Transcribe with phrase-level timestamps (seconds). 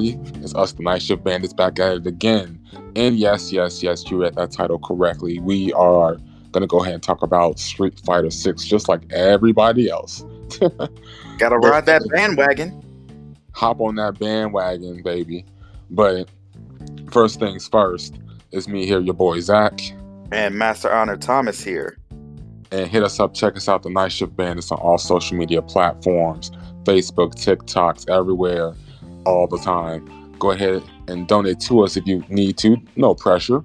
[0.00, 2.58] It's us, the Night Shift Bandits, back at it again.
[2.96, 5.38] And yes, yes, yes, you read that title correctly.
[5.38, 6.18] We are
[6.52, 10.24] gonna go ahead and talk about Street Fighter Six, just like everybody else.
[11.38, 12.82] Gotta ride that bandwagon.
[13.52, 15.44] Hop on that bandwagon, baby.
[15.90, 16.28] But
[17.10, 18.18] first things first,
[18.50, 19.80] it's me here, your boy Zak.
[20.30, 21.98] And Master Honor Thomas here.
[22.70, 25.60] And hit us up, check us out, the Night Shift Bandits on all social media
[25.60, 26.50] platforms
[26.84, 28.74] Facebook, TikToks, everywhere,
[29.24, 30.36] all the time.
[30.38, 32.76] Go ahead and donate to us if you need to.
[32.96, 33.60] No pressure.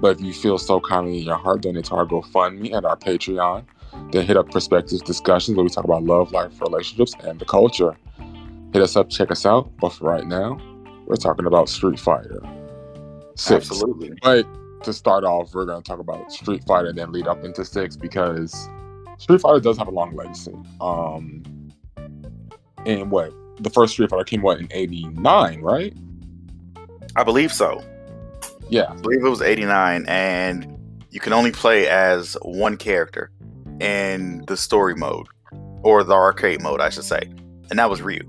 [0.00, 2.96] But if you feel so kindly in your heart, donate to our GoFundMe and our
[2.96, 3.64] Patreon.
[4.10, 7.96] Then hit up Perspectives Discussions where we talk about love, life, relationships, and the culture.
[8.72, 9.70] Hit us up, check us out.
[9.78, 10.58] But for right now,
[11.06, 12.40] we're talking about Street Fighter.
[13.34, 13.70] Six.
[13.70, 14.12] Absolutely.
[14.22, 14.46] But
[14.84, 17.64] to start off, we're going to talk about Street Fighter and then lead up into
[17.64, 18.68] six because
[19.18, 20.54] Street Fighter does have a long legacy.
[20.80, 21.42] Um,
[22.84, 25.94] and what the first Street Fighter came out in '89, right?
[27.16, 27.82] I believe so.
[28.68, 30.78] Yeah, I believe it was '89, and
[31.10, 33.30] you can only play as one character
[33.80, 35.26] in the story mode
[35.82, 37.30] or the arcade mode, I should say,
[37.70, 38.22] and that was Ryu.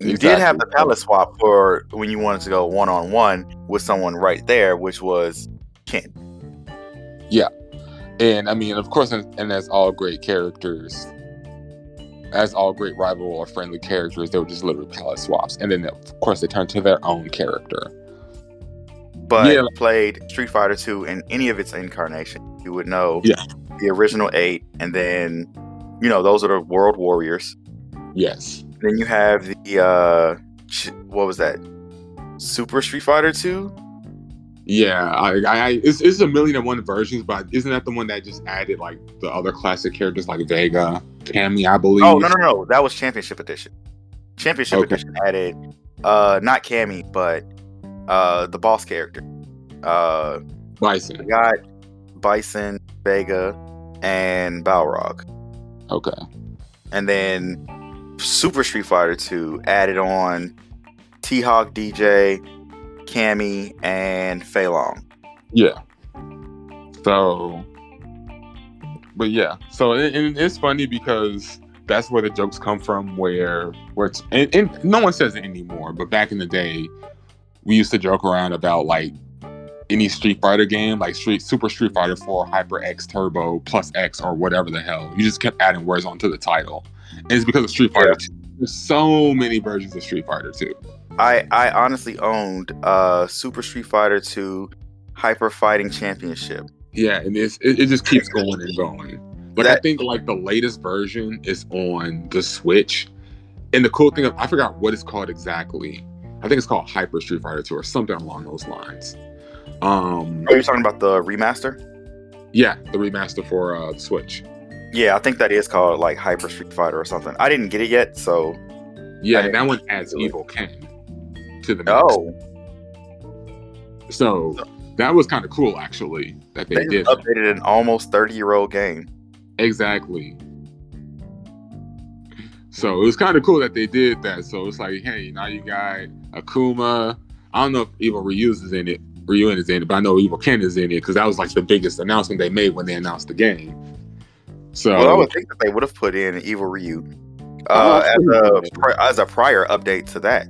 [0.00, 0.28] You exactly.
[0.30, 3.82] did have the palette swap for when you wanted to go one on one with
[3.82, 5.48] someone right there, which was
[5.86, 6.66] Ken.
[7.30, 7.48] Yeah,
[8.18, 11.06] and I mean, of course, and, and as all great characters,
[12.32, 15.84] as all great rival or friendly characters, they were just literally palette swaps, and then
[15.84, 17.92] of course they turned to their own character.
[19.16, 19.62] But yeah.
[19.76, 23.42] played Street Fighter Two in any of its incarnation, you would know yeah.
[23.78, 25.48] the original eight, and then
[26.00, 27.56] you know those are the World Warriors.
[28.14, 28.64] Yes.
[28.80, 30.36] Then you have the uh,
[31.06, 31.58] what was that?
[32.38, 33.74] Super Street Fighter Two.
[34.70, 38.06] Yeah, I, I, it's, it's a million and one versions, but isn't that the one
[38.06, 42.04] that just added like the other classic characters like Vega, Cammy, I believe?
[42.04, 43.72] Oh no, no, no, that was Championship Edition.
[44.36, 44.94] Championship okay.
[44.94, 45.56] Edition added,
[46.04, 47.44] uh, not Cammy, but
[48.06, 49.24] uh, the boss character,
[49.82, 50.38] uh,
[50.78, 51.26] Bison.
[51.26, 51.56] got
[52.20, 53.48] Bison, Vega,
[54.02, 55.28] and Balrog.
[55.90, 56.12] Okay.
[56.92, 60.54] And then Super Street Fighter Two added on
[61.22, 62.40] T Hawk Dee Jay,
[63.10, 65.04] Cammy, and Fei Long.
[65.52, 65.80] Yeah.
[67.04, 67.64] So,
[69.16, 73.16] but yeah, so it, it, it's funny because that's where the jokes come from.
[73.16, 76.88] Where where it's and, and no one says it anymore, but back in the day,
[77.64, 79.12] we used to joke around about like
[79.90, 84.20] any Street Fighter game, like Street Super Street Fighter 4, Hyper X Turbo, Plus X,
[84.20, 85.12] or whatever the hell.
[85.16, 86.86] You just kept adding words onto the title.
[87.16, 88.26] And it's because of Street Fighter yeah.
[88.28, 88.34] 2.
[88.58, 90.74] There's so many versions of Street Fighter 2.
[91.18, 94.70] I I honestly owned uh Super Street Fighter 2
[95.14, 96.66] Hyper Fighting Championship.
[96.92, 99.52] Yeah, and it's, it, it just keeps going and going.
[99.54, 103.08] But that, I think like the latest version is on the Switch.
[103.72, 106.04] And the cool thing, I forgot what it's called exactly.
[106.42, 109.16] I think it's called Hyper Street Fighter 2 or something along those lines.
[109.82, 111.86] Um, Are you talking about the remaster?
[112.52, 114.42] Yeah, the remaster for uh, the Switch.
[114.92, 117.36] Yeah, I think that is called like Hyper Street Fighter or something.
[117.38, 118.56] I didn't get it yet, so.
[119.22, 120.88] Yeah, that one adds Evil Ken
[121.62, 122.02] to the mix.
[122.02, 122.34] Oh.
[124.10, 124.56] So
[124.96, 127.06] that was kind of cool, actually, that they, they did.
[127.06, 129.08] Updated an almost 30 year old game.
[129.58, 130.36] Exactly.
[132.70, 134.44] So it was kind of cool that they did that.
[134.44, 136.00] So it's like, hey, now you got
[136.32, 137.18] Akuma.
[137.52, 139.00] I don't know if Evil Ryu's is in it.
[139.26, 141.38] Ryu is in it, but I know Evil Ken is in it because that was
[141.38, 143.76] like the biggest announcement they made when they announced the game.
[144.72, 147.04] So well, I would think that they would have put in Evil Ryu
[147.68, 150.46] uh, oh, as a as a prior update to that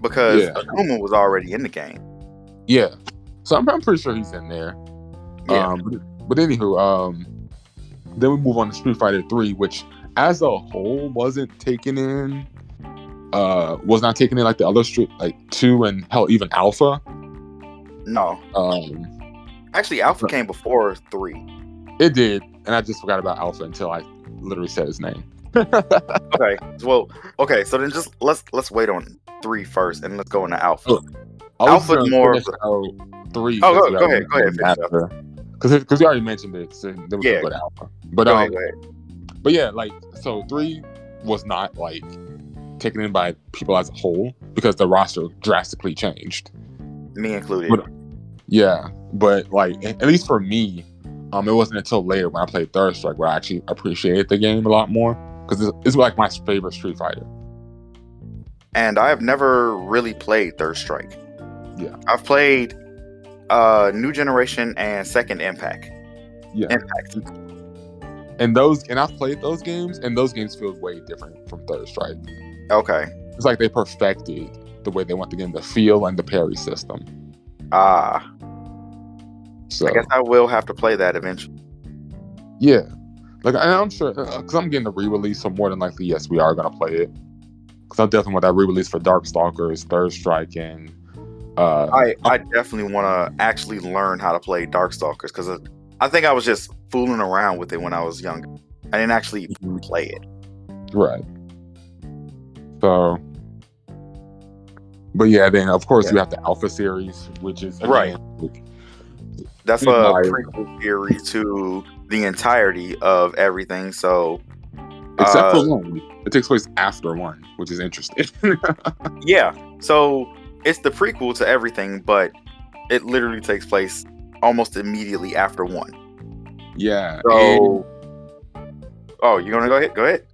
[0.00, 0.52] because yeah.
[0.52, 2.02] Akuma was already in the game.
[2.66, 2.88] Yeah,
[3.44, 4.74] so I'm, I'm pretty sure he's in there.
[5.48, 5.68] Yeah.
[5.68, 7.48] Um, but, but anywho, um,
[8.16, 9.84] then we move on to Street Fighter Three, which
[10.16, 12.46] as a whole wasn't taken in.
[13.34, 16.98] Uh, was not taken in like the other Street like two and hell even Alpha.
[18.06, 18.40] No.
[18.54, 21.36] Um, actually, Alpha came before three.
[22.00, 24.00] It did, and I just forgot about Alpha until I
[24.40, 25.22] literally said his name.
[25.56, 26.58] okay.
[26.82, 27.64] Well, okay.
[27.64, 30.90] So then just let's let's wait on three first, and let's go into Alpha.
[30.90, 31.12] Look,
[31.60, 32.40] Alpha more
[33.32, 33.60] three.
[33.62, 34.28] Oh, go, go ahead.
[34.28, 35.24] Go ahead.
[35.52, 37.42] Because because we already mentioned it, so then we yeah.
[37.42, 37.88] go to Alpha.
[38.06, 39.42] But go um, ahead, ahead.
[39.42, 40.82] but yeah, like so three
[41.24, 42.04] was not like
[42.78, 46.50] taken in by people as a whole because the roster drastically changed.
[47.14, 47.70] Me included.
[47.70, 47.86] But,
[48.46, 50.84] yeah, but like at least for me,
[51.32, 54.38] um, it wasn't until later when I played Third Strike where I actually appreciated the
[54.38, 55.16] game a lot more
[55.48, 57.26] because it's, it's like my favorite Street Fighter.
[58.74, 61.18] And I have never really played Third Strike.
[61.76, 62.74] Yeah, I've played
[63.50, 65.90] uh New Generation and Second Impact.
[66.54, 67.16] Yeah, Impact.
[68.40, 71.88] And those, and I've played those games, and those games feel way different from Third
[71.88, 72.16] Strike.
[72.70, 73.06] Okay.
[73.34, 74.50] It's like they perfected
[74.84, 77.04] the way they want the game to feel and the parry system.
[77.72, 78.30] Ah,
[79.68, 81.58] So I guess I will have to play that eventually.
[82.60, 82.82] yeah,
[83.44, 86.54] like I'm sure because I'm getting a re-release, so more than likely, yes, we are
[86.54, 87.10] gonna play it.
[87.84, 90.92] Because I definitely want that re-release for Darkstalkers, Third Strike, and
[91.56, 95.48] uh, I I definitely want to actually learn how to play Darkstalkers because
[96.00, 98.60] I think I was just fooling around with it when I was young.
[98.92, 99.82] I didn't actually Mhm.
[99.82, 100.24] play it.
[100.94, 101.24] Right.
[102.80, 103.18] So,
[105.14, 106.12] but yeah, then of course Yeah.
[106.12, 108.16] you have the Alpha series, which is again, Right.
[109.64, 113.92] That's a prequel theory to the entirety of everything.
[113.92, 114.40] So
[115.20, 118.26] except uh, for one, it takes place after one, which is interesting.
[119.22, 120.32] yeah, so
[120.64, 122.32] it's the prequel to everything, but
[122.90, 124.04] it literally takes place
[124.42, 125.92] almost immediately after one.
[126.76, 127.20] yeah.
[127.24, 127.24] and-
[127.58, 127.86] So,
[129.22, 129.94] oh, you gonna go ahead?
[129.94, 130.24] Go ahead.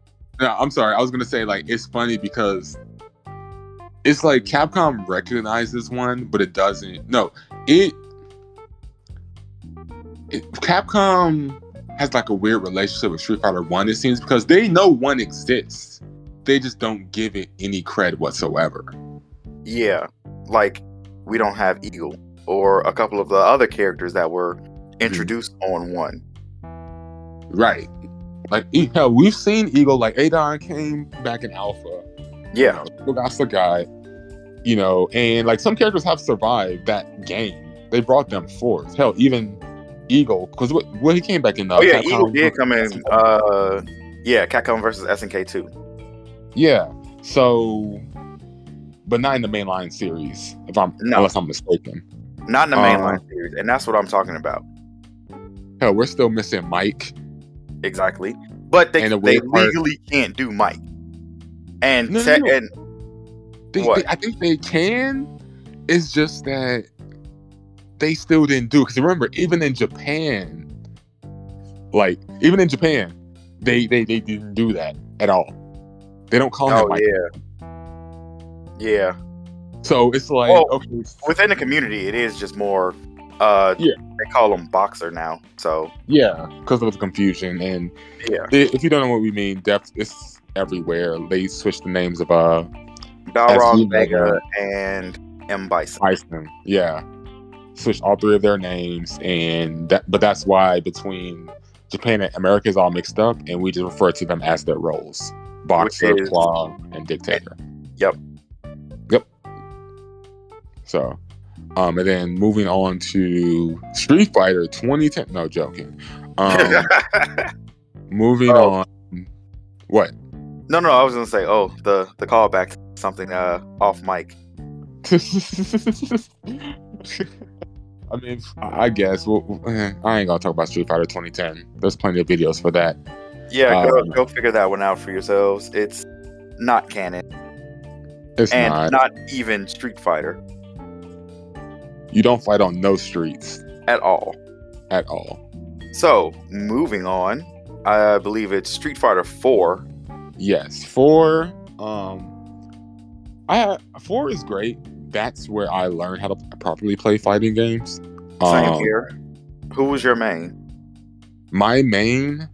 [0.41, 0.95] no, I'm sorry.
[0.95, 2.77] I was gonna say like it's funny because
[4.05, 7.09] it's like Capcom recognizes one, but it doesn't.
[7.09, 7.33] No,
[7.67, 7.95] it.
[10.31, 11.59] it Capcom
[11.99, 13.89] has like a weird relationship with Street Fighter One.
[13.89, 16.01] It seems because they know one exists,
[16.45, 18.85] they just don't give it any cred whatsoever.
[19.65, 20.07] Yeah,
[20.47, 20.83] like
[21.25, 25.01] we don't have Eagle or a couple of the other characters that were mm-hmm.
[25.01, 26.23] introduced on one.
[27.51, 27.89] Right.
[28.51, 29.97] Like hell, we've seen Eagle.
[29.97, 32.03] Like Adon came back in Alpha.
[32.53, 33.87] Yeah, you know, that's the guy.
[34.65, 37.61] You know, and like some characters have survived that game.
[37.91, 38.95] They brought them forth.
[38.97, 39.59] Hell, even
[40.09, 41.71] Eagle, because what well, he came back in.
[41.71, 43.03] Uh, oh yeah, Capcom- Eagle did come in.
[43.11, 43.83] Uh,
[44.25, 45.69] yeah, Capcom versus SNK two.
[46.55, 46.91] yeah.
[47.23, 48.01] So,
[49.07, 51.17] but not in the mainline series, if I'm No.
[51.19, 52.03] unless I'm mistaken.
[52.47, 54.63] Not in the mainline series, and that's what I'm talking about.
[55.81, 57.15] Hell, we're still missing Mike.
[57.83, 58.35] Exactly,
[58.71, 60.79] but they the they part- legally can't do Mike.
[61.83, 62.53] And No, no, te- no.
[62.55, 62.69] and
[63.73, 63.97] They, What?
[64.01, 65.27] they- I think they can.
[65.89, 66.87] It's just that
[67.99, 68.81] they still didn't do.
[68.81, 70.67] Because remember, even in Japan,
[71.93, 73.15] like even in Japan,
[73.61, 75.53] they they they didn't do that at all.
[76.31, 77.03] They don't call him oh Mike.
[78.81, 79.17] yeah, yeah.
[79.83, 80.89] So it's like Well, okay,
[81.29, 82.95] Within the community, it is just more.
[83.41, 83.95] Uh, Yeah.
[83.99, 85.41] they call him boxer now.
[85.57, 87.61] So yeah, because of the confusion.
[87.61, 87.91] And
[88.29, 91.19] yeah, i- if you don't know what we mean, depth it's everywhere.
[91.29, 92.65] They switch the names of uh
[93.31, 95.19] Balrog, Vega, and
[95.51, 95.99] M Bison.
[96.01, 96.49] Bison.
[96.65, 97.03] Yeah,
[97.75, 100.09] switch all three of their names, and that.
[100.11, 101.51] But that's why between
[101.91, 104.79] Japan and America is all mixed up, and we just refer to them as their
[104.79, 105.33] roles:
[105.67, 107.57] boxer, is- claw, and dictator.
[107.97, 108.17] Yep.
[109.11, 109.27] Yep.
[110.85, 111.19] So,
[111.77, 115.27] um, and then moving on to Street Fighter 2010.
[115.33, 115.99] No joking.
[116.39, 116.85] Um,
[118.11, 118.71] moving Oh.
[118.71, 118.87] on.
[119.89, 120.13] What?
[120.69, 124.35] no, no, I was gonna say, oh, the the callback to something uh off mic.
[128.13, 129.27] I mean, I guess.
[129.27, 131.65] Well, eh, I ain't gonna talk about Street Fighter 2010.
[131.77, 132.97] There's plenty of videos for that.
[133.51, 135.71] Yeah, go, Um, go figure that one out for yourselves.
[135.75, 136.05] It's
[136.59, 137.29] not canon
[138.39, 138.93] It's and not.
[138.93, 140.41] not even Street Fighter
[142.13, 144.35] You don't fight on no streets at all.
[144.91, 145.41] at all.
[145.93, 147.45] So moving on,
[147.85, 149.85] I believe it's Street Fighter Four.
[150.39, 151.53] Yes, four.
[151.79, 152.31] Um,
[153.49, 154.79] I four is great.
[155.15, 157.97] That's where I learned how to properly play fighting games.
[158.43, 159.11] Same Um, here.
[159.73, 160.53] Who was your main?
[161.53, 162.49] My main,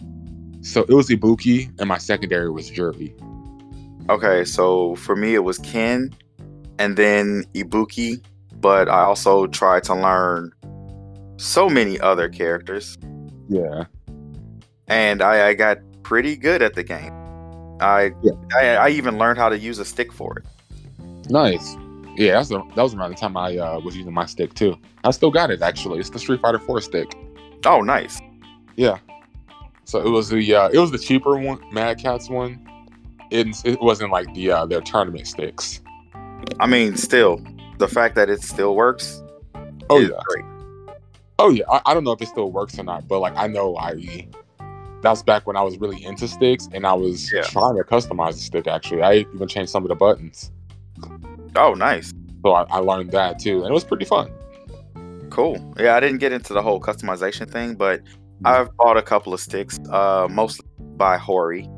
[0.61, 3.15] so it was Ibuki, and my secondary was Juri.
[4.11, 6.13] Okay, so for me it was Ken,
[6.79, 8.23] and then Ibuki.
[8.61, 10.53] But I also tried to learn
[11.39, 12.99] so many other characters,
[13.49, 13.85] Yeah,
[14.87, 17.15] and I, I got pretty good at the game.
[17.81, 18.33] I, Yeah.
[18.61, 20.45] I I even learned how to use a stick for it.
[21.31, 21.75] nice.
[22.21, 24.77] Yeah, that's the, that was around the time I uh, was using my stick too.
[25.05, 26.01] I still got it actually.
[26.01, 27.15] It's the Street Fighter Four stick.
[27.65, 28.21] Oh, nice.
[28.77, 28.99] Yeah.
[29.85, 32.61] So it was the uh, it was the cheaper one, Mad Catz one.
[33.31, 35.81] It, it wasn't like the uh, their tournament sticks.
[36.59, 37.41] I mean, still,
[37.79, 39.23] the fact that it still works
[39.89, 40.17] Oh is yeah.
[40.27, 40.45] great.
[41.39, 43.47] Oh yeah, I, I don't know if it still works or not, but like I
[43.47, 43.95] know I
[45.01, 47.45] that was back when I was really into sticks and I was Yeah.
[47.45, 49.01] trying to customize the stick actually.
[49.01, 50.51] I even changed some of the buttons.
[51.57, 52.13] Oh, nice.
[52.45, 53.59] So I, I learned that too.
[53.63, 54.31] And it was pretty fun.
[55.31, 55.75] Cool.
[55.79, 58.01] Yeah, I didn't get into the whole customization thing, but
[58.45, 60.67] I've bought a couple of sticks, uh, mostly
[60.97, 61.69] by Hori,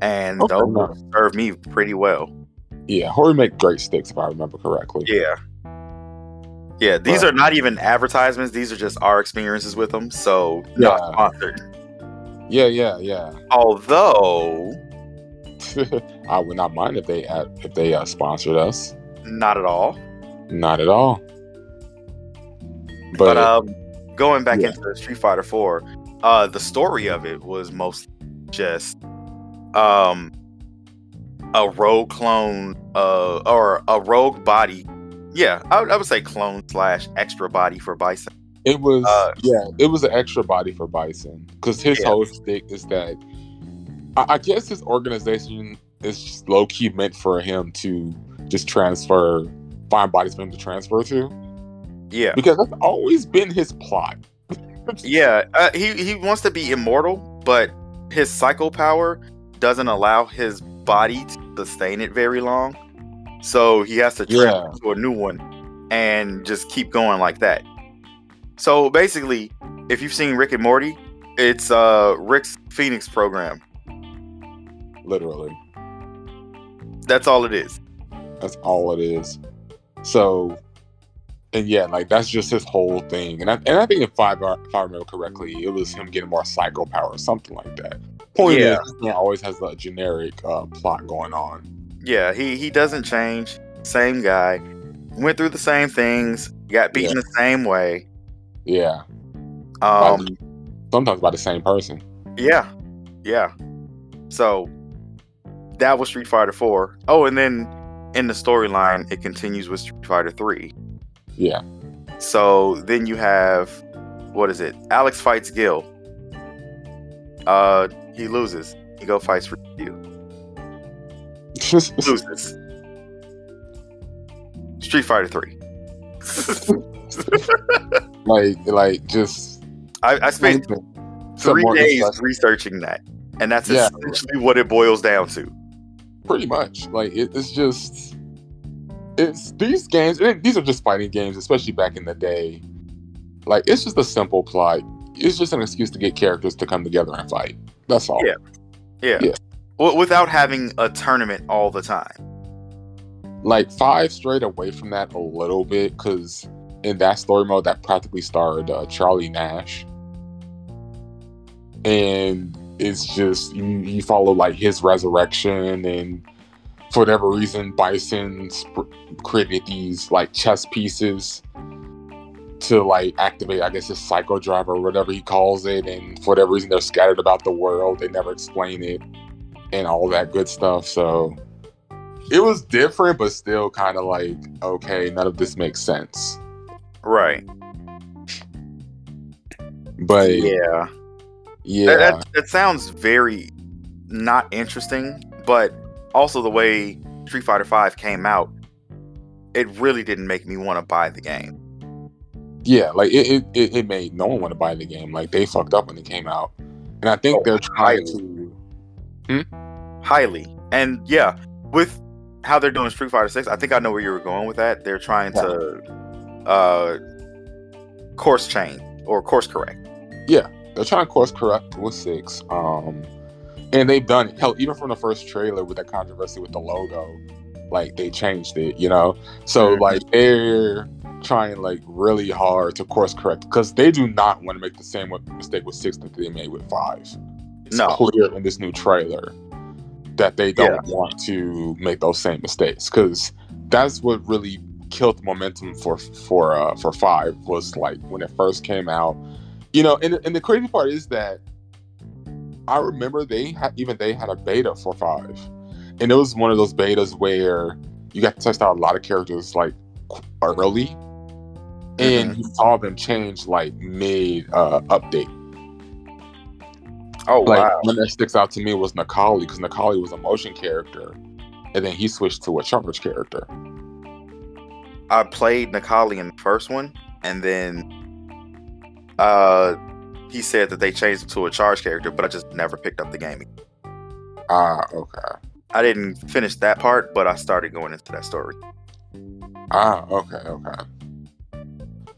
[0.00, 1.04] and Okay, those nice.
[1.12, 2.28] serve me pretty well.
[2.88, 5.04] Yeah, Hori make great sticks if I remember correctly.
[5.06, 5.36] Yeah.
[6.80, 7.32] Yeah, these Right.
[7.32, 8.52] are not even advertisements.
[8.52, 10.10] These are just our experiences with them.
[10.10, 11.12] So, not Yeah.
[11.12, 11.60] sponsored.
[12.48, 13.32] Yeah, yeah, yeah.
[13.50, 14.72] Although,
[16.30, 17.24] I would not mind if they
[17.62, 18.94] if they uh, sponsored us.
[19.30, 19.98] Not at all.
[20.50, 21.20] Not at all.
[23.16, 23.74] But, But, um,
[24.16, 24.68] going back yeah.
[24.68, 25.82] into Street Fighter Four,
[26.22, 28.08] uh, the story of it was most
[28.50, 28.96] just
[29.74, 30.32] um
[31.54, 34.84] a rogue clone, uh, or a rogue body.
[35.32, 38.32] Yeah, I, would- I would say clone slash extra body for Bison.
[38.64, 42.08] it was uh, yeah, it was an extra body for Bison because his Yeah.
[42.08, 43.16] whole stick is that
[44.16, 48.12] I, I guess his organization is low key meant for him to
[48.48, 49.44] just transfer,
[49.90, 51.30] find bodies for him to transfer to
[52.10, 54.16] Yeah, because that's always been his plot.
[54.98, 55.44] yeah.
[55.54, 57.70] Uh, he he wants to be immortal, but
[58.10, 59.20] his psycho power
[59.58, 61.24] doesn't allow his body
[61.56, 62.74] to sustain it very long.
[63.42, 64.42] So he has to Yeah.
[64.50, 67.62] transfer to a new one and just keep going like that.
[68.56, 69.50] So basically,
[69.88, 70.96] if you've seen Rick and Morty,
[71.36, 73.60] it's uh Rick's Phoenix program.
[75.04, 75.56] Literally.
[77.06, 77.80] That's all it is.
[78.40, 79.38] That's all it is.
[80.02, 80.58] So,
[81.52, 83.40] and yeah, like that's just his whole thing.
[83.40, 86.28] And I, and I think if I, if I remember correctly, it was him getting
[86.28, 87.98] more psycho power or something like that.
[88.34, 88.78] Point Yeah.
[88.80, 91.62] is, he always has a generic uh, plot going on.
[92.04, 93.58] Yeah, he he doesn't change.
[93.82, 94.60] Same guy.
[95.16, 96.48] Went through the same things.
[96.68, 97.22] Got beaten Yeah.
[97.22, 98.06] the same way.
[98.64, 99.02] Yeah,
[99.80, 100.28] Um,
[100.92, 102.02] sometimes by the same person.
[102.36, 102.70] Yeah,
[103.24, 103.52] yeah.
[104.28, 104.68] So
[105.78, 106.98] that was Street Fighter Four.
[107.08, 107.66] Oh, and then
[108.14, 110.74] in the storyline, it continues with Street Fighter Three.
[111.36, 111.60] Yeah,
[112.18, 113.70] So then you have
[114.32, 114.74] what is it?
[114.90, 115.84] Alex fights Gil.
[117.46, 118.74] Uh, he loses.
[118.98, 119.92] He go fights for you.
[121.72, 122.54] Loses.
[124.80, 125.56] Street Fighter Three.
[128.26, 129.62] like like just
[130.02, 130.66] I, I spent
[131.38, 133.00] three days researching that,
[133.40, 133.88] and that's Yeah.
[134.08, 135.50] essentially what it boils down to.
[136.28, 138.16] Pretty much like it, it's just
[139.16, 142.62] it's these games and these are just fighting games especially back in the day
[143.46, 144.80] like it's just a simple plot
[145.14, 147.56] it's just an excuse to get characters to come together and fight
[147.88, 148.34] that's all Yeah.
[149.02, 149.18] Yeah.
[149.22, 149.32] Yeah.
[149.78, 152.12] W- without having a tournament all the time.
[153.44, 156.48] like five straight away from that a little bit because
[156.84, 159.84] in that story mode that practically starred uh, charlie nash
[161.84, 166.22] and it's just you, you follow like his resurrection and
[166.92, 168.88] for whatever reason bison sp-
[169.22, 171.42] created these like chess pieces
[172.60, 176.30] to like activate i guess his psycho drive or whatever he calls it and for
[176.30, 179.00] whatever reason they're scattered about the world they never explain it
[179.72, 181.36] and all that good stuff so
[182.30, 186.38] it was different, but still kind of like, okay, none of this makes sense.
[187.02, 187.46] Right.
[190.00, 190.88] But yeah,
[191.70, 191.96] Yeah.
[191.96, 193.50] That, that, that sounds very
[194.06, 195.72] not interesting, but
[196.14, 198.50] also the way Street Fighter Five came out,
[199.54, 201.60] it really didn't make me want to buy the game.
[202.64, 205.12] yeah, like it, it, it, it made no one want to buy the game.
[205.12, 208.50] Like they fucked up when it came out, and I think Oh, they're trying highly.
[209.28, 209.44] to.
[210.02, 210.46] Highly.
[210.72, 212.00] And yeah, with
[212.44, 214.56] how they're doing Street Fighter Six, I think I know where you were going with
[214.56, 214.84] that.
[214.84, 215.82] They're trying to
[216.46, 216.98] uh
[218.16, 219.86] course change or course correct.
[220.78, 223.04] They're trying to course correct with six, um,
[223.72, 224.38] and they've done it.
[224.38, 227.18] Hell, even from the first trailer with that controversy with the logo,
[227.72, 229.16] like they changed it, you know.
[229.44, 229.80] So Mhm.
[229.80, 230.88] like they're
[231.24, 234.84] trying like really hard to course correct because they do not want to make the
[234.84, 237.00] same mistake with six that they made with five.
[237.66, 237.88] It's No.
[237.88, 239.34] clear in this new trailer
[240.14, 243.32] that they don't want to make those same mistakes because
[243.68, 248.30] that's what really killed the momentum for for uh, for five was like when it
[248.36, 249.16] first came out.
[249.72, 251.40] You know, and, and the crazy part is that
[252.68, 255.38] I remember they had even they had a beta for five,
[256.00, 257.78] and it was one of those betas where
[258.12, 259.74] you got to test out a lot of characters like
[260.42, 260.88] early,
[261.98, 265.34] and you saw them change like mid uh, update.
[267.26, 267.78] Oh Like wow.
[267.82, 271.12] one that sticks out to me was Necalli because Necalli was a motion character,
[271.74, 273.46] and then he switched to a charge character.
[275.10, 277.97] I played Necalli in the first one, and then
[279.18, 279.76] uh
[280.30, 283.00] he said that they changed it to a charge character, but I just never picked
[283.00, 283.44] up the game.
[284.50, 285.38] Ah, okay.
[285.70, 288.54] I didn't finish that part, but I started going into that story.
[289.70, 290.82] Ah, okay, okay.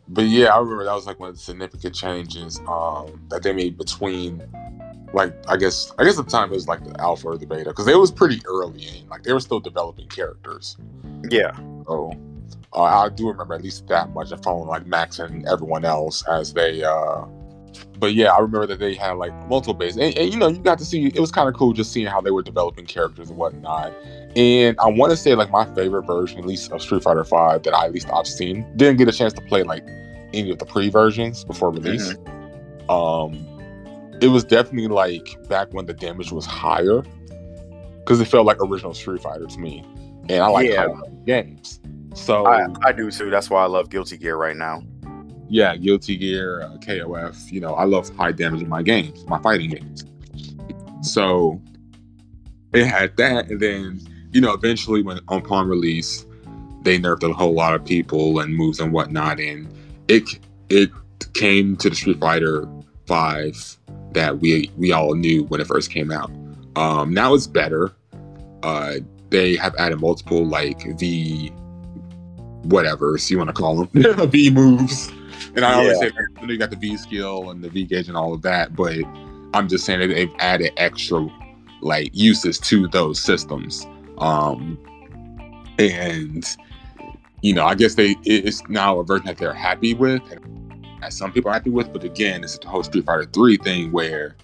[0.09, 3.53] But yeah, I remember that was like one of the significant changes um, that they
[3.53, 4.43] made between,
[5.13, 7.47] like, I guess, I guess at the time it was like the alpha or the
[7.47, 10.77] beta because it was pretty early in, like they were still developing characters.
[11.29, 11.57] Yeah.
[11.87, 12.13] So
[12.73, 16.23] uh, I do remember at least that much of following like Max and everyone else
[16.29, 17.25] as they uh,
[17.99, 20.59] but yeah, I remember that they had like multiple bases, and, and you know, you
[20.59, 21.07] got to see.
[21.07, 23.93] It was kind of cool just seeing how they were developing characters and whatnot.
[24.37, 27.63] And I want to say like my favorite version, at least of Street Fighter Five,
[27.65, 28.67] that I at least I've seen.
[28.77, 29.87] Didn't get a chance to play like
[30.33, 32.17] any of the pre versions before release.
[32.89, 33.47] Um,
[34.21, 37.03] it was definitely like back when the damage was higher,
[37.99, 39.85] because it felt like original Street Fighter to me,
[40.29, 40.89] and I like Yeah.
[41.27, 41.81] games.
[42.15, 43.31] So I, I do too.
[43.31, 44.83] That's why I love Guilty Gear right now.
[45.49, 47.51] yeah, Guilty Gear, uh, KOF.
[47.51, 50.05] You know, I love high damage in my games, my fighting games.
[51.03, 51.61] So
[52.73, 54.01] it had that, and then
[54.33, 56.25] you know, eventually, when upon release,
[56.83, 59.69] they nerfed a whole lot of people and moves and whatnot, and
[60.09, 60.25] it
[60.69, 60.91] it
[61.35, 62.69] came to the Street Fighter
[63.07, 63.77] Five
[64.13, 66.31] that we we all knew when it first came out.
[66.77, 67.93] Um, now it's better.
[68.63, 68.97] Uh,
[69.31, 71.53] they have added multiple like the
[72.65, 75.11] whatever you want to call them V moves.
[75.57, 76.09] And I always Yeah.
[76.09, 78.97] say you, got the V skill and the V gauge and all of that, but
[79.55, 81.27] I'm just saying that they've added extra
[81.83, 83.87] like uses to those systems.
[84.19, 84.79] Um,
[85.79, 86.45] and
[87.43, 90.21] you know, I guess they it's now a version that they're happy with,
[91.03, 91.91] and some people are happy with.
[91.93, 94.37] But again, it's the whole Street Fighter Three thing where,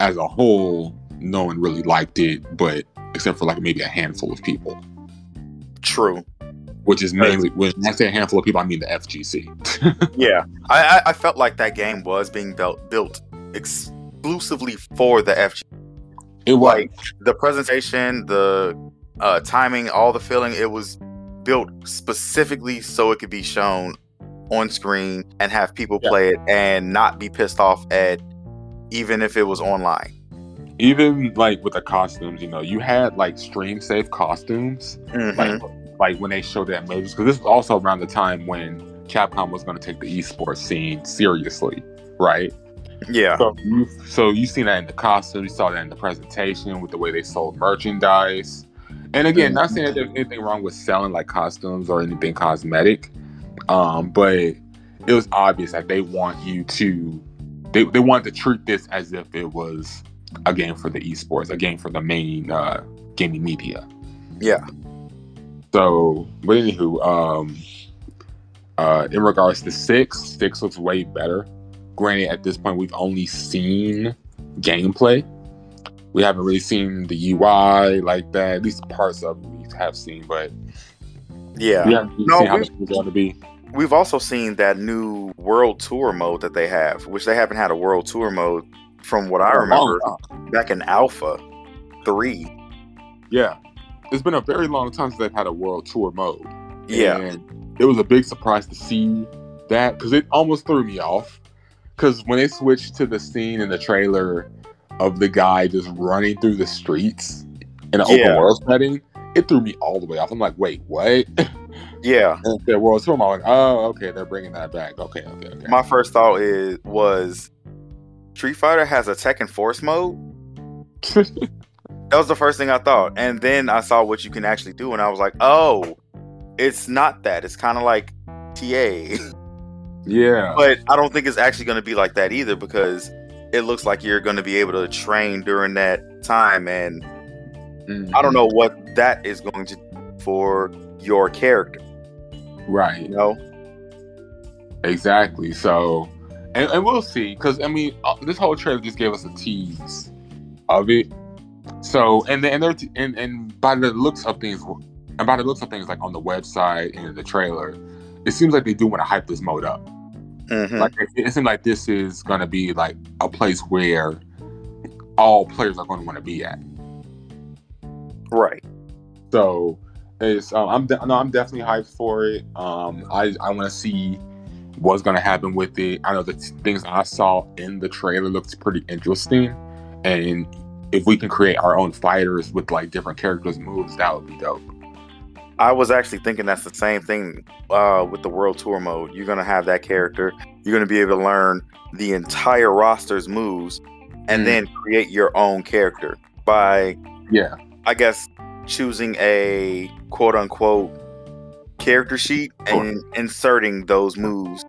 [0.00, 4.30] as a whole, no one really liked it, but except for like maybe a handful
[4.32, 4.78] of people,
[5.80, 6.24] True.
[6.84, 9.46] Which is mainly when I say a handful of people, I mean the FGC.
[10.16, 13.20] Yeah, I, I I felt like that game was being built built
[13.54, 15.62] exclusively for the FGC.
[16.46, 18.76] it was Like the presentation, the
[19.20, 20.52] uh, timing, all the feeling.
[20.54, 20.98] It was
[21.44, 23.94] built specifically so it could be shown
[24.50, 26.08] on screen and have people Yeah.
[26.10, 28.20] play it and not be pissed off at
[28.90, 30.12] even if it was online.
[30.78, 35.36] even like with the costumes, you know, you had like stream safe costumes, Mhm.
[35.36, 35.60] like
[36.02, 39.50] like when they showed that movies, because this was also around the time when Capcom
[39.50, 41.80] was going to take the esports scene seriously,
[42.18, 42.52] right?
[43.08, 45.96] yeah, So you so you seen that in the costume, you saw that in the
[45.96, 48.66] presentation with the way they sold merchandise.
[49.14, 53.12] And again, not saying that there's anything wrong with selling like costumes or anything cosmetic,
[53.68, 54.38] um, but
[55.06, 57.22] it was obvious that they want you to
[57.70, 60.02] they, they wanted to treat this as if it was
[60.46, 62.82] a game for the esports, a game for the main uh,
[63.14, 63.86] gaming media.
[64.40, 64.66] yeah,
[65.72, 67.56] So, but anywho, um,
[68.76, 71.46] uh, in regards to six, six looks way better.
[71.96, 74.14] Granted, at this point, we've only seen
[74.60, 75.26] gameplay.
[76.12, 78.56] We haven't really seen the UI like that.
[78.56, 80.52] At least parts of it we have seen, but
[81.56, 81.86] yeah.
[81.86, 83.34] we haven't No, seen how this is going to be.
[83.72, 87.70] We've also seen that new world tour mode that they have, which they haven't had
[87.70, 88.64] a world tour mode
[89.02, 91.38] from what I long remember back in Alpha
[92.04, 92.54] Three.
[93.30, 93.56] Yeah,
[94.12, 96.46] it's been a very long time since they've had a world tour mode.
[96.88, 99.26] Yeah, And it was a big surprise to see
[99.68, 101.40] that because it almost threw me off.
[101.96, 104.50] Because when they switched to the scene in the trailer
[104.98, 107.44] of the guy just running through the streets
[107.92, 108.24] in an Yeah.
[108.30, 109.00] open world setting,
[109.34, 110.30] it threw me all the way off.
[110.30, 111.26] I'm like, wait, what?
[112.02, 112.38] yeah.
[112.44, 114.98] and their world tour, I'm like, oh, okay, they're bringing that back.
[114.98, 115.66] Okay, okay, okay.
[115.68, 117.50] My first thought is was
[118.34, 120.18] Street Fighter has a Tekken Force mode.
[122.12, 124.74] That was the first thing I thought, and then I saw what you can actually
[124.74, 125.96] do, and I was like, oh,
[126.58, 127.42] it's not that.
[127.42, 128.12] It's kind of like
[128.54, 129.16] TA,
[130.04, 133.10] yeah, but I don't think it's actually going to be like that either because
[133.54, 137.02] it looks like you're going to be able to train during that time, and
[137.88, 138.14] Mhm.
[138.14, 140.70] I don't know what that is going to do for
[141.00, 141.80] your character.
[142.68, 143.02] right.
[143.02, 143.36] You know?
[144.84, 145.52] Exactly.
[145.52, 146.08] So,
[146.54, 147.34] and, and we'll see.
[147.34, 150.12] Because I mean, uh, this whole trailer just gave us a tease
[150.68, 151.10] of it.
[151.80, 154.62] So, and then and, they're- and and by the looks of things,
[155.18, 157.74] and by the looks of things, like on the website and in the trailer,
[158.24, 159.84] it seems like they do want to hype this mode up.
[160.46, 160.78] Mhm.
[160.80, 164.20] Like it, it seems like this is going to be like a place where
[165.18, 166.58] all players are going to want to be at.
[168.30, 168.62] right.
[169.30, 169.78] So
[170.20, 172.44] it's um, I'm de- no, I'm definitely hyped for it.
[172.56, 174.14] Um, I I want to see
[174.78, 176.00] what's gonna happen with it.
[176.04, 179.54] I know the t- things I saw in the trailer looked pretty interesting,
[180.04, 180.46] and
[180.92, 184.36] if we can create our own fighters with like different characters moves, that would be
[184.38, 184.62] dope.
[185.58, 189.14] I was actually thinking that's the same thing uh, with the World Tour mode.
[189.14, 190.32] You're gonna have that character.
[190.64, 191.62] You're gonna be able to learn
[191.94, 193.80] the entire roster's moves,
[194.28, 194.44] and Mm.
[194.44, 196.96] then create your own character by,
[197.30, 197.54] Yeah,
[197.86, 198.28] I guess,
[198.66, 200.90] choosing a quote unquote
[201.78, 204.64] character sheet and inserting those moves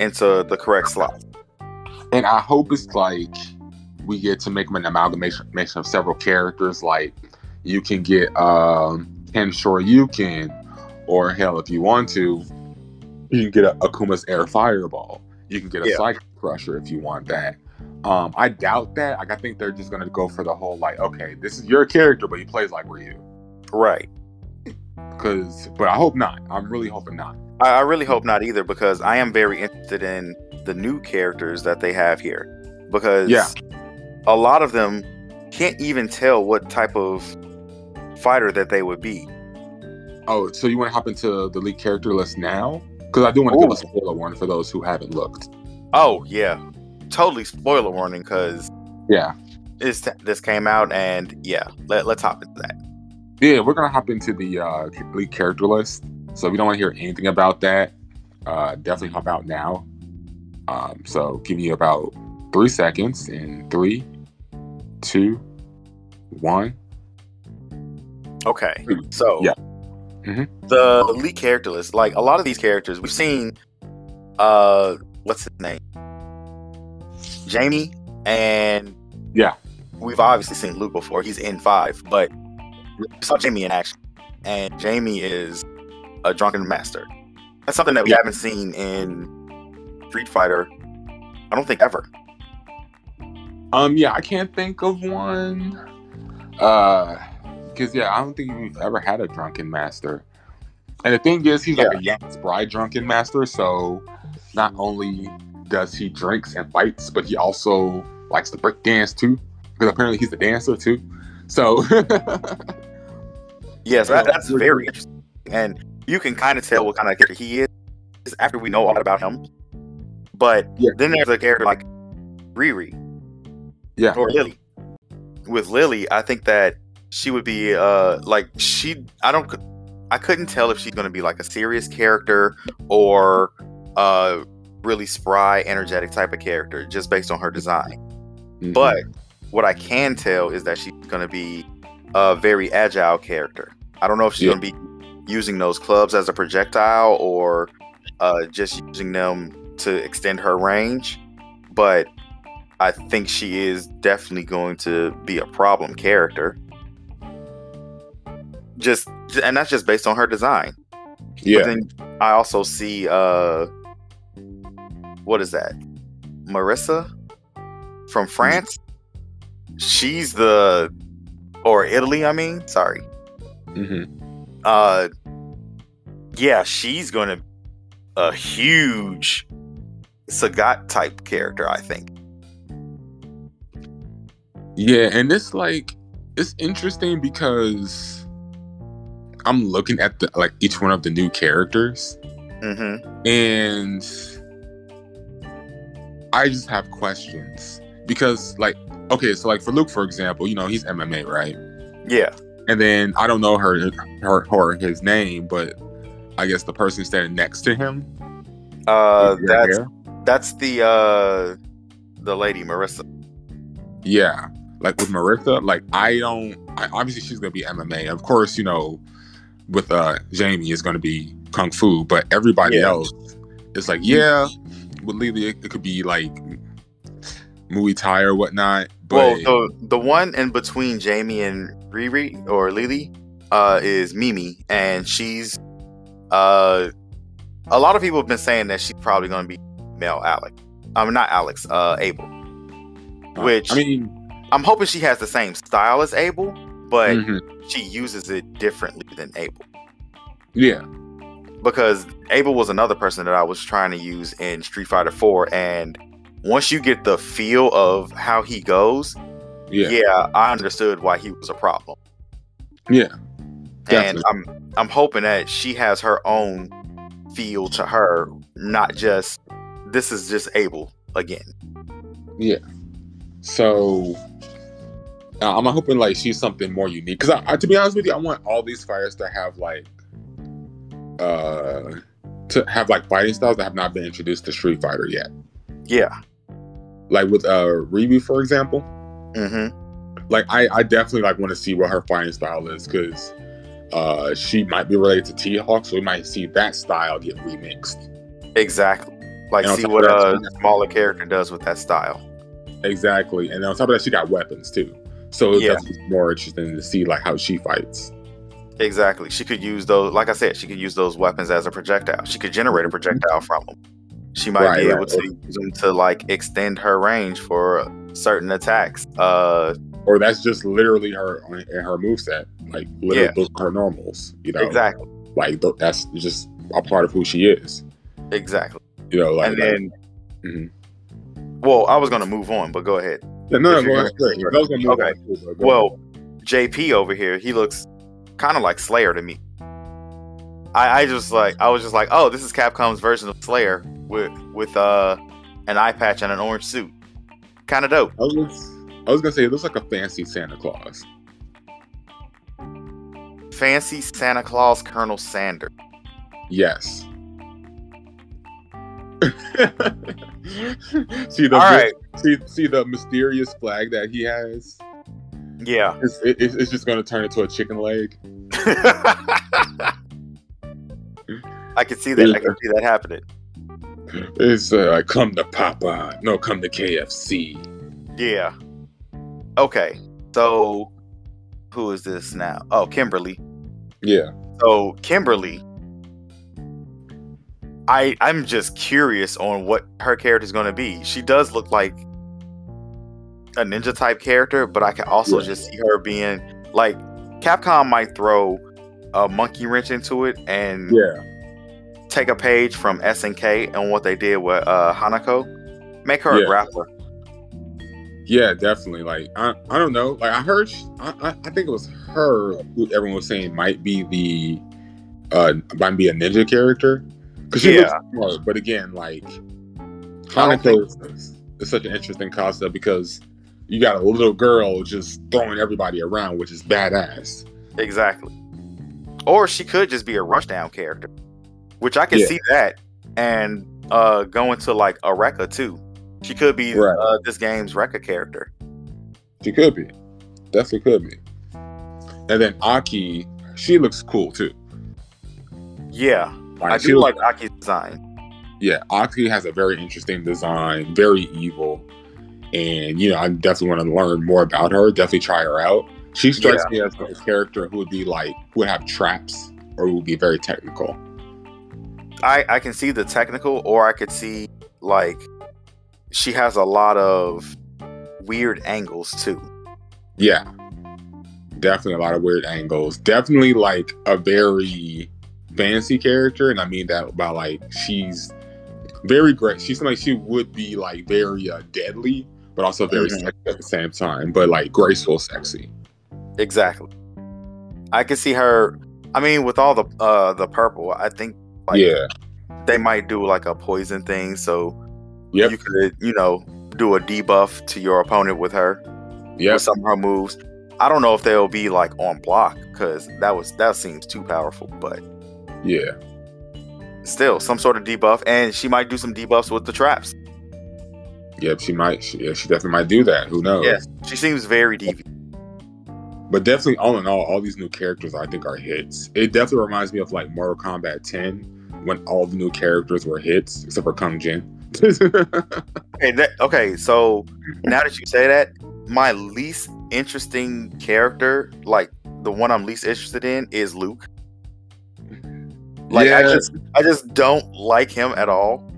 [0.00, 1.22] into the correct slot.
[2.12, 3.34] and I hope it's like
[4.08, 6.82] we get to make them an amalgamation of several characters.
[6.82, 7.14] Like
[7.62, 12.42] you can get um Ken Shoryuken, or hell, if you want to,
[13.30, 15.20] you can get a Akuma's Air Fireball.
[15.48, 15.96] You can get a Yeah.
[15.96, 17.56] Cyclone Crusher if you want that.
[18.04, 19.18] Um, I doubt that.
[19.18, 21.84] Like, I think they're just gonna go for the whole like, okay, this is your
[21.84, 23.14] character, but he plays like Ryu.
[23.72, 24.08] Right.
[25.10, 26.40] Because, but I hope not.
[26.50, 27.36] I'm really hoping not.
[27.60, 31.62] I, I really hope not either because I am very interested in the new characters
[31.64, 32.54] that they have here.
[32.90, 33.46] Because Yeah.
[34.26, 35.04] A lot of them
[35.50, 37.22] can't even tell what type of
[38.18, 39.26] fighter that they would be.
[40.26, 42.82] Oh, so you want to hop into the lead character list now?
[42.98, 45.48] Because I do want to give a spoiler warning for those who haven't looked.
[45.94, 46.60] Oh yeah,
[47.08, 48.70] totally spoiler warning because
[49.08, 49.32] Yeah.
[49.78, 52.76] this this came out and yeah, let, let's hop into that.
[53.40, 56.04] Yeah, we're gonna hop into the uh, lead character list.
[56.34, 57.92] So if you don't want to hear anything about that,
[58.44, 59.86] uh, definitely hop out now.
[60.66, 62.12] Um, so give you about
[62.52, 64.04] three seconds in three,
[65.00, 65.40] two,
[66.30, 66.74] one.
[68.46, 69.52] Okay, so Yeah.
[70.22, 70.48] Mhm.
[70.68, 73.56] the lead character list, like a lot of these characters, we've seen.
[74.38, 75.80] Uh, what's his name?
[77.46, 77.92] Jamie,
[78.24, 78.94] and
[79.34, 79.54] Yeah.
[79.98, 81.22] we've obviously seen Luke before.
[81.22, 82.30] He's in five, but
[82.98, 83.98] we saw Jamie in action,
[84.44, 85.64] and Jamie is
[86.24, 87.04] a drunken master.
[87.66, 88.16] That's something that we Yeah.
[88.18, 89.28] haven't seen in
[90.08, 90.68] Street Fighter.
[91.50, 92.04] I don't think ever.
[93.72, 95.78] Um, yeah, I can't think of one.
[96.58, 97.18] Uh,
[97.68, 100.24] because yeah, I don't think we've ever had a drunken master.
[101.04, 103.46] And the thing is, he's like a young bride drunken master.
[103.46, 104.02] So
[104.54, 105.30] not only
[105.68, 109.38] does he drinks and fights, but he also likes to break dance too.
[109.74, 111.00] Because apparently he's a dancer too.
[111.46, 111.82] So
[113.84, 117.32] Yes, that, that's very interesting, and you can kind of tell what kind of character
[117.32, 117.68] he is
[118.38, 119.46] after we know all about him.
[120.34, 120.90] But Yeah.
[120.96, 121.84] then there's a character like
[122.54, 122.92] Riri
[123.98, 124.58] yeah, or Lily.
[125.46, 126.76] With Lily, I think that
[127.10, 129.04] she would be uh like she.
[129.22, 129.50] I don't.
[130.10, 132.54] I couldn't tell if she's going to be like a serious character
[132.88, 133.50] or
[133.96, 134.44] uh
[134.82, 137.98] really spry, energetic type of character just based on her design.
[138.60, 138.72] Mhm.
[138.72, 138.96] But
[139.50, 141.64] what I can tell is that she's going to be
[142.14, 143.72] a very agile character.
[144.00, 144.54] I don't know if she's Yeah.
[144.54, 147.68] going to be using those clubs as a projectile or
[148.20, 151.18] uh, just using them to extend her range.
[151.72, 152.06] But
[152.80, 156.56] I think she is definitely going to be a problem character.
[158.78, 159.08] Just
[159.42, 160.74] and that's just based on her design.
[161.10, 161.88] But yeah, then
[162.20, 163.66] I also see uh
[165.24, 165.72] what is that?
[166.44, 167.10] Marisa
[168.10, 168.78] from France.
[169.78, 170.94] She's the
[171.64, 173.00] or Italy, I mean, sorry.
[173.74, 174.04] hmm
[174.64, 175.08] Uh
[176.36, 177.42] yeah, she's going to
[178.16, 179.46] a huge
[180.28, 182.10] Sagat type character, I think.
[184.80, 185.96] Yeah, and it's like
[186.36, 188.24] it's interesting because
[189.44, 192.16] I'm looking at the like each one of the new characters.
[192.62, 193.00] Mhm.
[193.26, 194.02] and
[196.32, 198.76] I just have questions because, like,
[199.10, 201.56] okay, so like for Luke, for example, you know he's MMA, right?
[202.08, 202.30] Yeah.
[202.68, 203.90] And then I don't know her,
[204.22, 205.74] her, or his name, but
[206.36, 208.04] I guess the person standing next to him.
[208.86, 209.86] Uh that's hair.
[210.24, 211.56] that's the uh
[212.20, 213.02] the lady Marisa.
[214.04, 214.48] yeah,
[214.80, 216.56] like with Marisa, like I don't.
[216.76, 218.08] I, obviously, she's gonna be MMA.
[218.10, 219.00] Of course, you know,
[219.68, 222.88] with uh Jamie, it's gonna be kung fu, but everybody Yeah.
[222.88, 223.12] else,
[223.74, 224.48] it's like yeah,
[225.02, 226.32] with Lily, it, it could be like
[227.70, 228.88] Muay Thai or whatnot.
[229.06, 233.10] But Well, the the one in between Jamie and Riri or Lily
[233.50, 235.58] uh, is Mimi, and she's
[236.30, 236.90] uh,
[237.70, 239.58] a lot of people have been saying that she's probably going to be
[239.98, 240.54] male Alex.
[240.94, 242.26] I mean, not Alex, uh, Abel.
[243.36, 244.10] which- I mean,
[244.52, 246.52] I'm hoping she has the same style as Abel,
[246.88, 249.62] but mhm, she uses it differently than Abel.
[250.54, 250.82] yeah,
[251.62, 255.52] because Abel was another person that I was trying to use in Street Fighter 4
[255.54, 255.98] and
[256.44, 259.14] once you get the feel of how he goes,
[259.70, 261.98] yeah, yeah, I understood why he was a problem.
[262.88, 263.08] yeah,
[263.90, 264.22] And Definitely.
[264.28, 266.70] I'm I'm hoping that she has her own
[267.34, 269.40] feel to her, not just
[269.88, 271.52] this is just Abel again.
[272.38, 272.58] Yeah.
[273.40, 274.14] So
[275.40, 277.18] uh, I'm hoping like she's something more unique.
[277.18, 279.58] Because I, I, to be honest with you, I want all these fighters to have
[279.58, 279.86] like
[281.20, 281.82] uh
[282.48, 285.28] to have like fighting styles that have not been introduced to Street Fighter yet.
[285.84, 286.20] Yeah.
[287.10, 288.80] Like with uh Riri, for example.
[289.36, 290.28] Mm-hmm.
[290.28, 293.32] Like I, I definitely like want to see what her fighting style is because
[293.92, 297.36] uh she might be related to T Hawk, so we might see that style get
[297.38, 298.14] remixed.
[298.56, 299.14] Exactly.
[299.50, 302.20] Like see what a smaller character does with that style.
[302.84, 303.50] Exactly.
[303.50, 304.94] And on top of that, she got weapons too.
[305.30, 305.74] So it's Yeah.
[305.74, 308.12] definitely more interesting to see like how she fights.
[308.80, 309.28] Exactly.
[309.30, 312.24] She could use those like I said, she could use those weapons as a projectile.
[312.24, 313.76] She could generate a projectile from them.
[314.34, 314.96] She might Right, be right.
[314.96, 319.06] able to use them to like extend her range for certain attacks.
[319.18, 319.74] Uh,
[320.06, 322.46] Or that's just literally her in her moveset.
[322.72, 323.32] Like literally Yeah.
[323.34, 324.34] those are her normals.
[324.44, 327.82] You know, exactly, like that's just a part of who she is.
[328.30, 328.80] exactly.
[329.10, 329.92] You know, like, and like then,
[330.44, 330.70] Mhm.
[331.62, 333.20] well, I was gonna move on, but go ahead.
[333.50, 334.54] Yeah, no, no, if you're go ahead.
[334.54, 335.12] I was gonna move Okay.
[335.14, 335.98] too, Well,
[336.44, 337.86] JP over here, he looks
[338.36, 339.38] kind of like Slayer to me.
[340.74, 343.82] I, I just like I was just like, oh, this is Capcom's version of Slayer
[344.06, 345.16] with with uh
[345.66, 346.90] an eye patch and an orange suit.
[347.66, 348.12] Kind of dope.
[348.12, 348.70] I was,
[349.06, 351.04] I was gonna say it looks like a fancy Santa Claus.
[353.52, 355.70] Fancy Santa Claus Colonel Sander.
[356.48, 357.04] Yes.
[361.28, 361.92] see the All right.
[362.16, 364.78] see, see the mysterious flag that he has.
[365.58, 365.98] Yeah.
[366.02, 368.16] It's, it, it's just gonna turn into a chicken leg.
[371.76, 372.34] I can see that.
[372.34, 373.20] I can see that happening.
[374.40, 377.56] It's uh, like come to Papa, no, come to KFC.
[378.18, 378.54] Yeah.
[379.58, 379.98] Okay.
[380.34, 380.90] So
[381.72, 382.62] who is this now?
[382.70, 383.38] Oh, Kimberly.
[384.02, 385.62] Yeah, So Kimberly,
[387.88, 391.02] I I'm just curious on what her character is going to be.
[391.04, 391.92] She does look like
[393.56, 395.46] a ninja type character, but I can also Yeah.
[395.46, 396.40] just see her being
[396.72, 396.96] like
[397.40, 398.58] Capcom might throw
[399.14, 404.14] a monkey wrench into it and yeah, take a page from SNK and what they
[404.16, 406.44] did with uh, Hinako, make her Yeah.
[406.44, 406.84] a grappler.
[408.26, 409.02] yeah, definitely.
[409.02, 410.12] Like I, I don't know.
[410.20, 413.54] Like I heard, sh- I, I, I think it was her who everyone was saying
[413.54, 414.60] might be the,
[415.34, 417.02] uh, might be a ninja character
[417.48, 417.80] because she Yeah.
[417.82, 418.44] looks smart.
[418.44, 419.24] But again, like
[420.26, 420.84] Hinako
[421.14, 423.20] is, is such an interesting concept because
[423.68, 427.44] you got a little girl just throwing everybody around, which is badass.
[427.78, 428.32] Exactly.
[429.26, 431.10] Or she could just be a rushdown character,
[431.80, 432.26] which I can Yeah.
[432.26, 432.80] see that,
[433.16, 435.78] and uh, go into like a Rekka too.
[436.22, 436.96] She could be Right.
[436.98, 438.50] uh, this game's Rekka character.
[439.44, 439.86] She could be,
[440.50, 441.16] definitely could be.
[442.30, 444.50] And then Aki, she looks cool too.
[445.90, 448.04] Yeah, Like, I do looks- like Aki's design.
[448.60, 451.80] yeah, Aki has a very interesting design, very evil,
[452.52, 454.90] and you know, I definitely want to learn more about her.
[454.90, 455.84] Definitely try her out.
[456.14, 459.88] She strikes me as a character who would be like who would have traps or
[459.88, 460.96] would be very technical.
[462.22, 464.48] I I can see the technical, or I could see
[464.80, 465.20] like
[466.10, 467.56] she has a lot of
[468.22, 469.40] weird angles too.
[470.16, 470.44] Yeah,
[471.60, 472.96] definitely a lot of weird angles.
[472.98, 475.08] Definitely like a very
[475.58, 478.32] fancy character, and I mean that by like she's
[479.04, 479.60] very great.
[479.60, 483.20] She's like she would be like very uh, deadly, but also very Mhm.
[483.24, 485.68] sexy at the same time, but like graceful, sexy.
[486.38, 486.90] Exactly.
[487.92, 488.78] I can see her.
[489.14, 491.34] I mean, with all the uh the purple, I think
[491.68, 492.06] like yeah,
[492.66, 494.74] they might do like a poison thing, so
[495.32, 495.50] Yep.
[495.50, 496.44] you could you know
[496.76, 498.80] do a debuff to your opponent with her
[499.38, 500.36] yeah, some of her moves.
[500.80, 504.22] I don't know if they'll be like on block because that was that seems too
[504.22, 505.00] powerful, but
[505.64, 505.92] yeah.
[507.04, 510.14] still some sort of debuff, and she might do some debuffs with the traps.
[511.40, 512.02] Yep, she might.
[512.02, 513.28] She, yeah, she definitely might do that.
[513.28, 513.64] Who knows?
[513.64, 513.78] Yeah.
[514.06, 515.14] She seems very deviant.
[516.30, 519.10] But definitely, all in all, all these new characters I think are hits.
[519.14, 523.18] It definitely reminds me of like Mortal Kombat 10 when all the new characters were
[523.18, 524.54] hits except for Kung Jin.
[526.00, 527.26] Okay, that, okay, so
[527.64, 528.52] now that you say that,
[528.86, 531.90] my least interesting character, like
[532.22, 534.06] the one I'm least interested in, is Luke.
[535.90, 538.70] Like I just I just don't like him at all.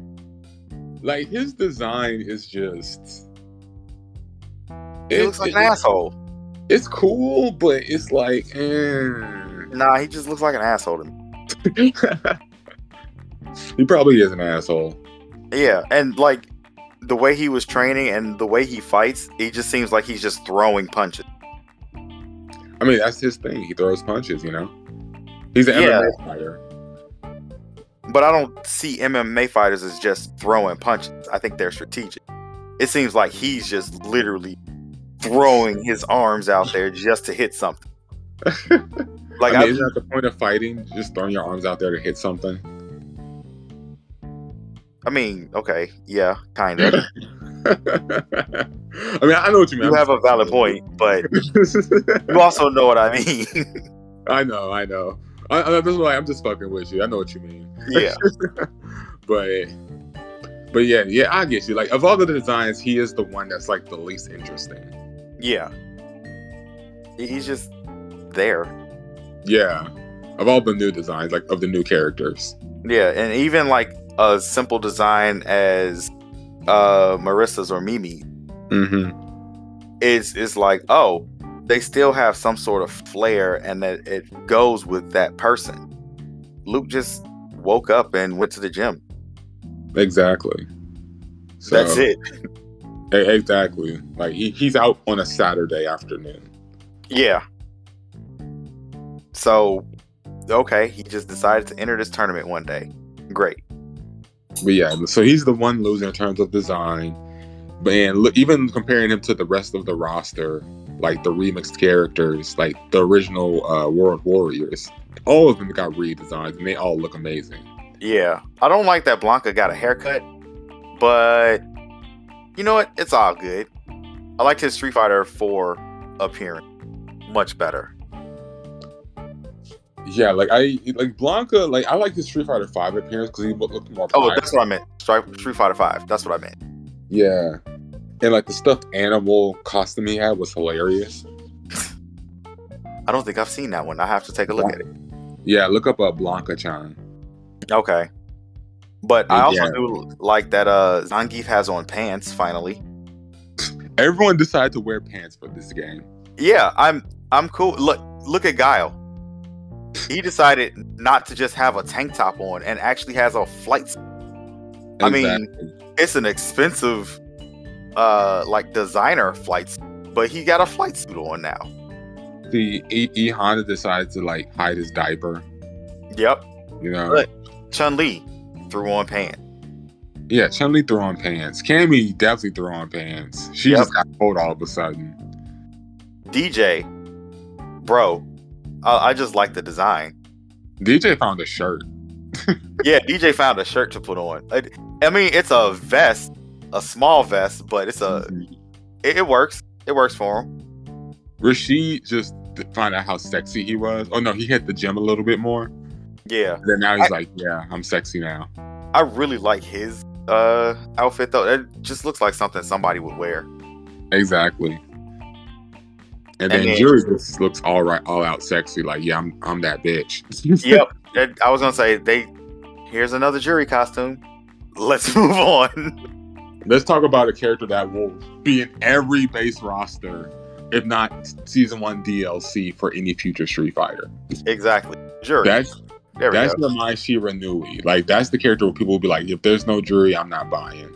[1.02, 3.26] like his design is just.
[5.08, 6.14] He it- looks like it- an asshole.
[6.68, 8.54] It's cool, but it's like.
[8.54, 9.08] eh.
[9.72, 11.04] Nah, he just looks like an asshole to
[11.74, 11.92] me.
[13.76, 14.96] he probably is an asshole.
[15.52, 16.48] Yeah, and like
[17.02, 20.22] the way he was training and the way he fights, he just seems like he's
[20.22, 21.24] just throwing punches.
[21.96, 23.62] I mean, that's his thing.
[23.64, 24.70] He throws punches, you know?
[25.54, 26.00] He's an Yeah.
[26.00, 26.60] MMA fighter.
[28.12, 31.28] But I don't see MMA fighters as just throwing punches.
[31.28, 32.22] I think they're strategic.
[32.80, 34.58] It seems like he's just literally
[35.20, 37.90] throwing his arms out there just to hit something.
[39.40, 40.86] Like I I, isn't that the point of fighting?
[40.94, 42.60] Just throwing your arms out there to hit something?
[45.06, 46.94] I mean, okay, yeah, kind of.
[47.64, 48.66] I
[49.22, 49.88] mean, I know what you mean.
[49.88, 51.24] You have a valid point, but
[52.28, 53.46] you also know what I mean.
[54.26, 55.18] I know, I know.
[55.50, 57.02] I, I, that's why I'm just fucking with you.
[57.02, 57.68] I know what you mean.
[57.88, 58.14] yeah,
[59.26, 59.48] but,
[60.72, 61.74] but yeah, yeah, I get you.
[61.74, 65.36] Like of all the designs, he is the one that's like the least interesting.
[65.40, 65.70] yeah.
[67.18, 67.70] He's just
[68.30, 68.64] there.
[69.44, 69.88] Yeah,
[70.38, 72.56] of all the new designs, like of the new characters.
[72.84, 76.08] Yeah, and even like a simple design as
[76.66, 78.22] uh Marisa's or Mimi,
[78.68, 79.98] Mm-hmm.
[80.00, 81.28] is is like, oh,
[81.66, 85.86] they still have some sort of flair and that it goes with that person.
[86.64, 89.02] Luke just woke up and went to the gym.
[89.96, 90.66] Exactly.
[91.58, 92.18] So, That's it.
[93.12, 94.00] Exactly.
[94.14, 96.48] Like he, he's out on a Saturday afternoon.
[97.08, 97.42] Yeah.
[99.32, 99.84] So,
[100.48, 102.92] okay, he just decided to enter this tournament one day.
[103.32, 103.64] Great.
[104.62, 107.16] But yeah, so he's the one loser in terms of design.
[107.82, 110.62] But and look, even comparing him to the rest of the roster,
[111.00, 114.90] like the remixed characters, like the original uh, World Warriors,
[115.24, 117.62] all of them got redesigned and they all look amazing.
[118.00, 118.40] Yeah.
[118.62, 120.22] I don't like that Blanka got a haircut,
[120.98, 121.62] but
[122.56, 122.90] you know what?
[122.96, 123.68] It's all good.
[124.38, 126.66] I liked his Street Fighter 4 appearance
[127.30, 127.94] much better.
[130.06, 131.70] Yeah, like I like Blanka.
[131.70, 134.08] Like I like his Street Fighter Five appearance because he looked more.
[134.14, 134.82] Oh, that's what I meant.
[135.00, 136.08] Street Fighter 5.
[136.08, 136.56] That's what I meant.
[137.08, 137.58] yeah,
[138.22, 141.24] and like the stuffed animal costume he had was hilarious.
[143.06, 143.98] I don't think I've seen that one.
[144.00, 144.86] I have to take a look at it.
[145.44, 146.96] Yeah, look up a Blanka Chan.
[147.72, 148.08] Okay.
[149.02, 149.70] But I also Yeah.
[149.74, 152.82] do like that uh Zangief has on pants finally.
[153.98, 156.04] Everyone decided to wear pants for this game.
[156.36, 157.72] Yeah, I'm I'm cool.
[157.78, 158.96] Look look at Guile.
[160.08, 163.88] He decided not to just have a tank top on and actually has a flight
[163.88, 164.02] suit.
[165.02, 165.48] I mean,
[165.98, 167.19] It's an expensive
[167.96, 169.78] uh like designer flights,
[170.14, 171.58] but he got a flight suit on now.
[172.50, 175.42] the E, e Honda decided to like hide his diaper.
[176.16, 176.44] Yep.
[176.82, 177.28] You know, Right.
[177.70, 178.24] Chun Li
[178.70, 179.38] threw on pants.
[180.28, 180.48] yeah.
[180.48, 181.62] Chun Li threw on pants.
[181.62, 183.48] Cammy definitely threw on pants.
[183.54, 183.78] She Yep.
[183.78, 185.14] just got cold all of a sudden.
[186.30, 186.84] DJ,
[187.84, 188.24] bro,
[188.82, 190.14] I, I just like the design.
[190.80, 191.82] DJ found a shirt.
[192.82, 194.42] Yeah, DJ found a shirt to put on.
[194.50, 194.62] I,
[195.02, 196.32] I mean, it's a vest,
[196.72, 198.26] a small vest, but it's a
[199.02, 199.62] it, it works.
[199.86, 201.14] It works for him.
[201.40, 204.08] Rashid just to find out how sexy he was.
[204.12, 205.70] Oh no, he hit the gym a little bit more.
[206.26, 208.48] Yeah, Then now he's I- like, yeah, I'm sexy now.
[208.94, 211.46] I really like his uh outfit though.
[211.48, 213.46] It just looks like something somebody would wear.
[214.12, 214.72] Exactly.
[216.38, 218.82] And, And then then- Juri just looks all right, all out sexy.
[218.82, 220.22] Like, yeah, I'm, I'm that bitch.
[220.64, 220.88] Yep.
[221.16, 222.26] And I was gonna say they.
[222.86, 224.22] Here's another Juri costume.
[224.76, 226.19] Let's move on.
[226.66, 228.10] Let's talk about a character that will
[228.42, 230.30] be in every base roster,
[230.72, 234.10] if not season one DLC for any future Street Fighter.
[234.46, 234.98] exactly.
[235.22, 235.44] Juri.
[235.46, 235.80] That's
[236.18, 236.68] there that's go.
[236.68, 237.80] the my Shira Nui.
[237.84, 240.50] Like that's the character where people will be like, if there's no Juri, I'm not
[240.50, 240.94] buying.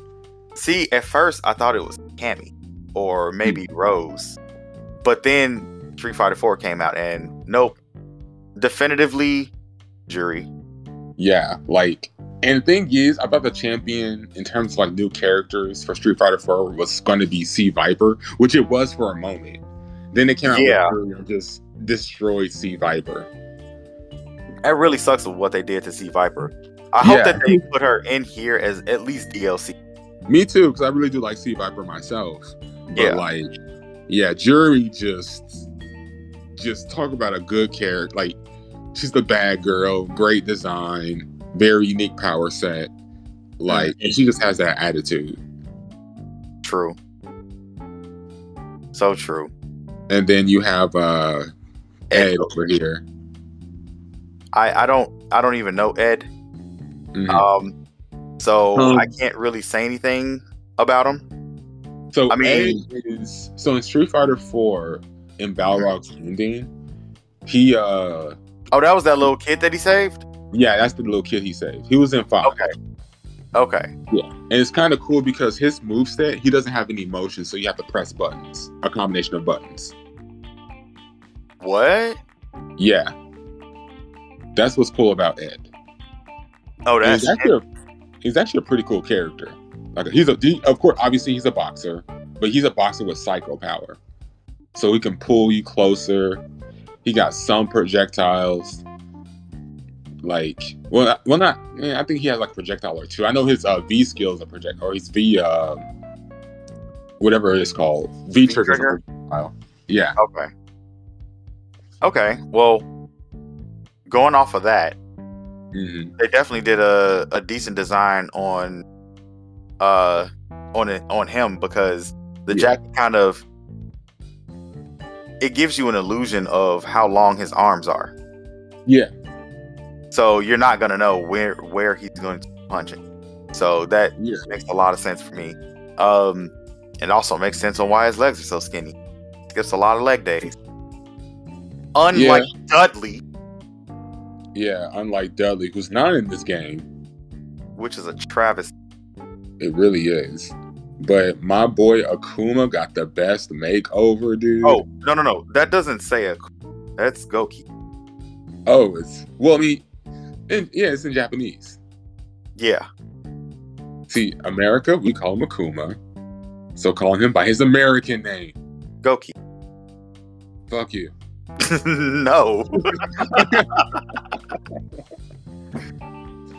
[0.55, 2.53] See, at first I thought it was Cammy
[2.95, 3.75] or maybe Hmm.
[3.75, 4.39] Rose,
[5.03, 7.79] but then Street Fighter 4 came out and nope,
[8.59, 9.51] definitively
[10.09, 10.49] Juri.
[11.17, 12.11] Yeah, like,
[12.45, 15.95] and the thing is, I thought the champion in terms of like new characters for
[15.95, 19.65] Street Fighter 4 was going to be C Viper, which it was for a moment.
[20.13, 20.89] Then it came out Yeah.
[20.89, 23.27] and just destroyed C Viper.
[24.63, 26.53] That really sucks with what they did to C Viper.
[26.93, 27.33] I hope Yeah.
[27.33, 29.75] that they put her in here as at least DLC.
[30.29, 32.43] Me too, because I really do like C Viper myself.
[32.89, 33.15] But Yeah.
[33.15, 33.45] like,
[34.09, 35.43] yeah, Juri just
[36.57, 38.17] just talk about a good character.
[38.17, 38.37] Like,
[38.95, 42.89] she's the bad girl, great design, very unique power set.
[43.59, 45.39] Like, and she just has that attitude.
[46.63, 46.95] True.
[48.93, 49.51] So true.
[50.11, 51.45] And then you have uh
[52.11, 53.05] Ed over here.
[54.53, 56.25] I, I don't I don't even know Ed.
[57.13, 57.29] Mhm.
[57.29, 57.87] Um
[58.41, 60.41] so Um, I can't really say anything
[60.79, 62.11] about him.
[62.13, 65.01] so I mean- Ed is so in Street Fighter 4
[65.39, 66.69] in Balrog's ending,
[67.47, 68.35] he uh
[68.73, 70.25] Oh, that was that little kid that he saved?
[70.55, 71.87] Yeah, that's the little kid he saved.
[71.87, 72.47] He was in five.
[72.47, 72.71] Okay.
[73.55, 73.97] Okay.
[74.13, 74.27] Yeah.
[74.27, 77.67] And it's kind of cool because his moveset, he doesn't have any motion, so you
[77.69, 79.95] have to press buttons, a combination of buttons.
[81.61, 82.17] What?
[82.77, 83.13] Yeah.
[84.55, 85.71] That's what's cool about Ed.
[86.87, 87.63] Oh, that's he's actually, a,
[88.21, 89.53] he's actually a pretty cool character.
[89.95, 90.37] Like he's a
[90.67, 92.05] of course, obviously he's a boxer,
[92.41, 93.97] but he's a boxer with psycho power.
[94.75, 96.45] So he can pull you closer.
[97.05, 98.83] He got some projectiles.
[100.25, 100.61] Like,
[100.91, 101.59] well, well, not.
[101.81, 103.27] eh, I think he has like projectile or two.
[103.27, 105.77] I know his uh, V skills are project, or his V, uh,
[107.19, 108.73] whatever it's called, V trigger.
[108.73, 109.53] is a V-trigger?
[109.89, 110.15] Yeah.
[110.19, 110.47] okay.
[112.03, 112.39] Okay.
[112.47, 112.81] Well,
[114.09, 114.95] going off of that,
[115.73, 118.85] hmm they definitely did a, a decent design on
[119.81, 120.29] uh
[120.75, 122.15] on it on him because
[122.47, 122.77] the Yeah.
[122.77, 123.45] jacket kind of
[125.41, 128.15] it gives you an illusion of how long his arms are.
[128.87, 129.07] Yeah.
[130.15, 133.01] So you're not gonna know where where he's going to punch it.
[133.53, 134.37] So that Yeah.
[134.47, 135.55] makes a lot of sense for me.
[135.99, 136.51] Um,
[137.01, 138.95] and also makes sense on why his legs are so skinny.
[139.57, 140.55] Gets a lot of leg days.
[141.97, 143.23] Unlike Dudley,
[144.55, 146.81] Yeah, unlike Dudley, who's not in this game.
[147.77, 148.73] which is a travesty.
[149.59, 150.53] It really is.
[151.01, 154.65] But my boy Akuma got the best makeover, dude.
[154.65, 156.37] Oh no no no, that doesn't say a.
[156.97, 157.65] That's Goki.
[158.69, 159.83] oh, it's well, I mean,
[160.49, 161.79] in, yeah, it's in Japanese.
[162.57, 162.87] Yeah,
[164.09, 165.99] See, America, we call him Akuma,
[166.79, 168.53] so calling him by his American name.
[169.01, 169.33] Goki.
[170.71, 171.11] Fuck you.
[171.85, 172.65] no.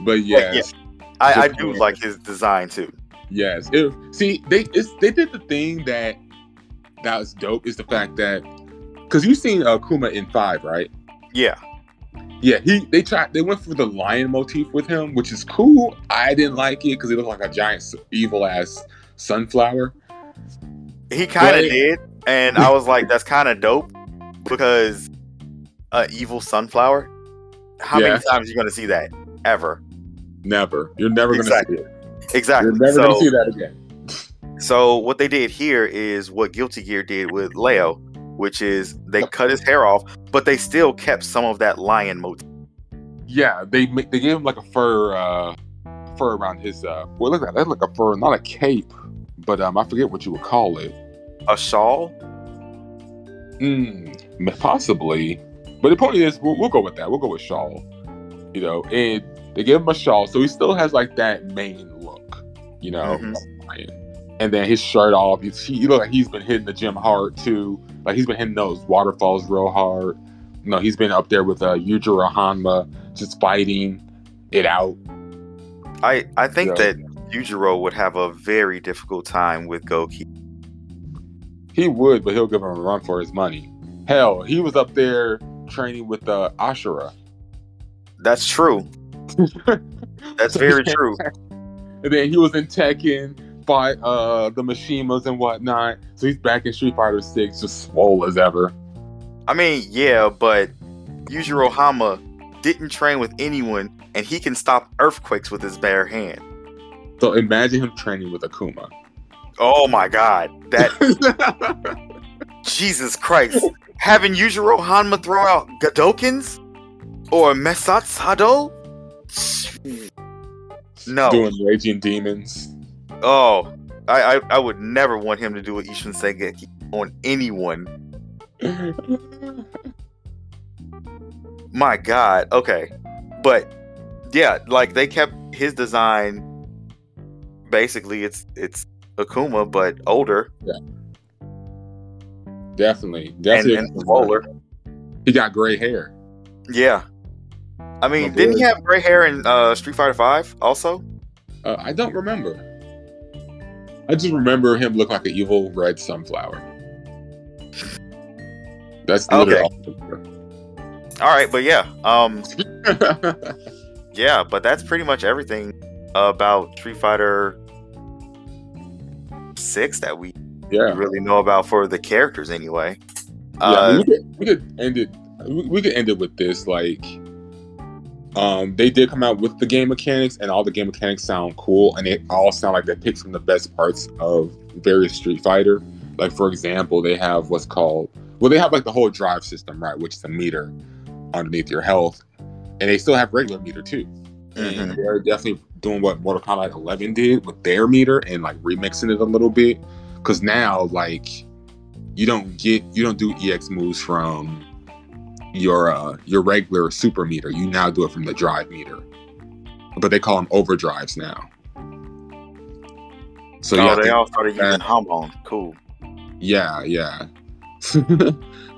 [0.01, 0.71] But yes,
[1.19, 2.91] I, I do like his design too.
[3.31, 3.69] yes.
[3.73, 6.15] It, see, they it's, they did the thing that
[7.03, 8.43] that was dope is the fact that
[8.95, 10.91] because you've seen Akuma in five, right?
[11.33, 11.55] Yeah.
[12.41, 15.95] Yeah, he they tried they went for the lion motif with him, which is cool.
[16.09, 18.83] I didn't like it because he looked like a giant evil ass
[19.15, 19.93] sunflower.
[21.11, 23.91] He kind of did, and I was like, "That's kind of dope,"
[24.43, 25.09] because
[25.91, 27.09] a evil sunflower.
[27.79, 28.09] How Yeah.
[28.09, 29.11] many times are you gonna see that
[29.43, 29.81] ever?
[30.43, 31.77] Never, you're never gonna Exactly.
[31.77, 32.35] see it.
[32.35, 32.71] Exactly.
[32.71, 34.59] You're never so, gonna see that again.
[34.59, 38.01] so what they did here is what Guilty Gear did with Leo,
[38.37, 42.19] which is they cut his hair off, but they still kept some of that lion
[42.19, 42.47] motif.
[43.27, 45.55] Yeah, they they gave him like a fur uh
[46.17, 48.91] fur around his uh well look at that, like a fur, not a cape,
[49.39, 50.93] but um I forget what you would call it.
[51.47, 52.09] A shawl.
[53.59, 55.39] Mm, possibly.
[55.81, 57.09] But the point is we'll, we'll go with that.
[57.09, 57.83] We'll go with shawl.
[58.53, 59.23] You know, and
[59.55, 62.43] they gave him a shawl, so he still has like that main look,
[62.81, 63.17] you know.
[63.19, 63.35] Mhm.
[63.67, 63.89] lion.
[64.39, 66.95] And then his shirt off, he's, he, he look like he's been hitting the gym
[66.95, 67.79] hard too.
[68.05, 70.17] Like he's been hitting those waterfalls real hard.
[70.63, 74.01] You know, he's been up there with uh, Yujiro Hanma, just fighting
[74.51, 74.95] it out.
[76.03, 76.97] I I think that
[77.31, 80.25] Yujiro would have a very difficult time with Goki.
[81.73, 83.71] He would, but he'll give him a run for his money.
[84.07, 87.11] Hell, he was up there training with uh, Ashura.
[88.19, 88.87] That's true.
[90.37, 91.17] That's very true.
[92.03, 95.97] And then he was in Tekken, fight uh, the Mishimas and whatnot.
[96.15, 98.73] So he's back in Street Fighter Six, just swole as ever.
[99.47, 100.69] I mean, yeah, but
[101.25, 102.21] Yujiro Hanma
[102.61, 106.41] didn't train with anyone, and he can stop earthquakes with his bare hand.
[107.19, 108.89] So imagine him training with Akuma.
[109.57, 110.91] Oh my god, that
[112.63, 113.63] Jesus Christ!
[113.97, 116.59] Having Yujiro Hanma throw out Gadokins
[117.31, 118.71] or Mesats Hado?
[121.07, 121.29] No.
[121.29, 122.74] Doing Raging Demons.
[123.27, 123.73] Oh,
[124.07, 127.87] I, I I would never want him to do what Ishin Segeki on anyone.
[131.71, 132.47] My God.
[132.51, 132.91] Okay,
[133.43, 133.67] but
[134.31, 136.41] yeah, like they kept his design.
[137.71, 138.85] Basically, it's it's
[139.17, 140.73] Akuma, but older Yeah.
[142.75, 143.77] definitely, and, definitely.
[143.77, 144.43] and swoller.
[145.25, 146.13] He got gray hair.
[146.69, 147.01] Yeah.
[148.01, 151.03] I mean, didn't he have gray hair in uh, Street Fighter Five also?
[151.63, 152.74] Uh, I don't remember.
[154.07, 156.61] I just remember him look like an evil red sunflower.
[159.05, 159.61] That's Okay.
[161.21, 162.43] All right, but yeah, um,
[164.13, 165.71] yeah, but that's pretty much everything
[166.13, 167.57] about Street Fighter
[169.55, 170.33] Six that we
[170.69, 170.93] yeah.
[170.93, 172.97] really know about for the characters, anyway.
[173.61, 175.09] Yeah, Uh, we, could, we could end it.
[175.47, 176.67] We, we could end it with this.
[176.67, 177.03] Like,
[178.35, 181.55] um, they did come out with the game mechanics, and all the game mechanics sound
[181.57, 185.13] cool, and they all sound like they picked some of the best parts of various
[185.15, 185.81] Street Fighter.
[186.17, 188.09] Like, for example, they have what's called
[188.39, 190.71] well, they have like the whole drive system, right, which is a meter
[191.33, 194.05] underneath your health, and they still have regular meter too.
[194.57, 194.95] And Mhm.
[194.95, 199.19] they're definitely doing what Mortal Kombat 11 did with their meter and like remixing it
[199.19, 199.79] a little bit.
[200.15, 201.27] Because now, like,
[202.15, 204.63] you don't get you don't do EX moves from
[205.55, 207.49] your uh your regular super meter.
[207.49, 208.99] You now do it from the drive meter.
[209.97, 211.49] But they call them overdrives now.
[213.61, 215.31] So oh, have they all started using uh, hormone.
[215.43, 215.75] Cool.
[216.39, 217.27] yeah, yeah.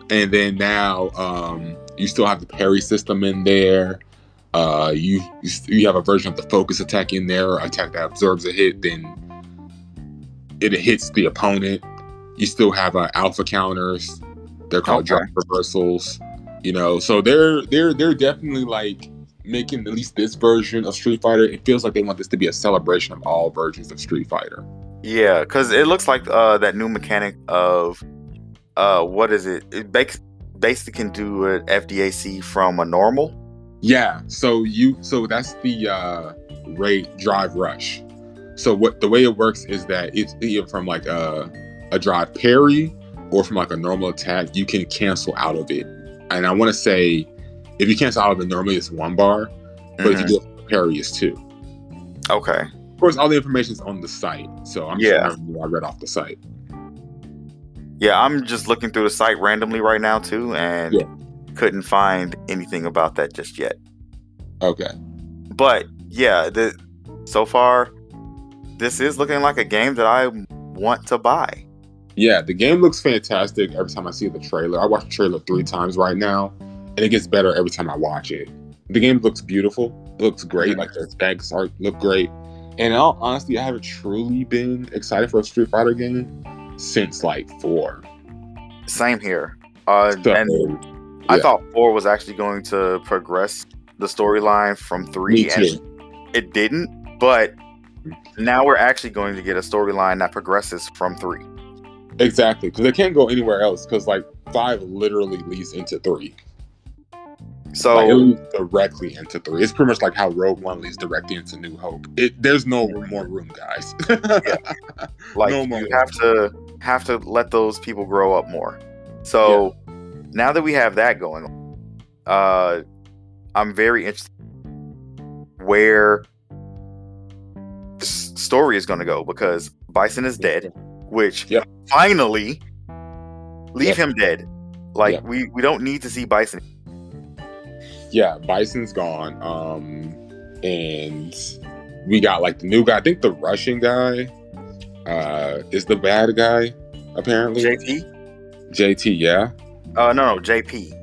[0.09, 3.99] and then now um you still have the parry system in there.
[4.53, 8.05] Uh you you, you have a version of the focus attack in there, attack that
[8.05, 9.05] absorbs a hit, then
[10.59, 11.83] it hits the opponent.
[12.37, 14.21] You still have uh, alpha counters.
[14.69, 15.19] They're called Okay.
[15.19, 16.19] drive reversals.
[16.63, 19.09] You know, so they're they're they're definitely like
[19.43, 21.43] making at least this version of Street Fighter.
[21.43, 24.27] It feels like they want this to be a celebration of all versions of Street
[24.27, 24.65] Fighter.
[25.03, 28.03] Yeah, because it looks like uh, that new mechanic of
[28.75, 29.65] uh, what is it?
[29.71, 30.19] It bas-
[30.59, 33.33] basically can do an FDAC from a normal.
[33.81, 36.33] Yeah, so you so that's the uh
[36.77, 38.01] rate drive rush.
[38.55, 41.51] So what the way it works is that it's either from like a
[41.91, 42.93] a drive parry
[43.29, 45.85] or from like a normal attack, you can cancel out of it.
[46.29, 47.27] And I want to say,
[47.79, 49.49] if you can't solve it normally, it's one bar,
[49.97, 50.55] but if you mm-hmm.
[50.55, 51.35] do a parry, it's two.
[52.29, 52.61] Okay.
[52.61, 55.35] Of course, all the information is on the site, so I'm Yeah.
[55.35, 56.39] sure I read off the site.
[57.99, 61.05] Yeah, I'm just looking through the site randomly right now too, and Yeah.
[61.55, 63.77] couldn't find anything about that just yet.
[64.61, 64.91] Okay.
[65.55, 66.75] But yeah, the
[67.25, 67.89] so far,
[68.77, 70.27] this is looking like a game that I
[70.73, 71.66] want to buy.
[72.17, 74.81] Yeah, the game looks fantastic every time I see the trailer.
[74.81, 77.95] I watch the trailer three times right now, and it gets better every time I
[77.95, 78.49] watch it.
[78.89, 80.15] The game looks beautiful.
[80.19, 80.77] Looks great.
[80.77, 82.31] Like the specs art look great.
[82.79, 86.43] And all honesty, I haven't truly been excited for a Street Fighter game
[86.77, 88.01] since like four.
[88.87, 89.55] Same here.
[89.85, 90.85] Uh, So, and
[91.29, 93.67] I thought four was actually going to progress
[93.99, 97.19] the storyline from three, and it didn't.
[97.19, 97.53] But
[98.39, 101.43] now we're actually going to get a storyline that progresses from three.
[102.19, 103.85] Exactly, because they can't go anywhere else.
[103.85, 106.35] Because like five literally leads into three.
[107.73, 109.61] So like, it leads directly into three.
[109.61, 112.07] It's pretty much like how Rogue One leads directly into New Hope.
[112.17, 113.93] It there's no more room, guys.
[115.35, 118.79] like no you have to have to let those people grow up more
[119.23, 119.75] so
[120.31, 122.81] now that we have that going on uh
[123.55, 124.31] i'm very interested
[125.63, 126.23] where
[127.97, 130.71] this story is going to go because bison is dead
[131.09, 131.67] which Yep.
[131.89, 132.61] finally
[133.73, 133.97] leave Yep.
[133.97, 134.47] him dead
[134.95, 135.23] like Yep.
[135.23, 136.61] we we don't need to see bison
[138.09, 139.33] yeah, Bison's gone.
[139.43, 140.13] Um,
[140.63, 141.35] and
[142.07, 142.97] we got like the new guy.
[142.97, 144.29] I think the Russian guy
[145.05, 146.73] uh is the bad guy.
[147.15, 148.71] Apparently, JT.
[148.71, 149.19] JT.
[149.19, 149.51] Yeah,
[149.97, 150.93] uh no no jp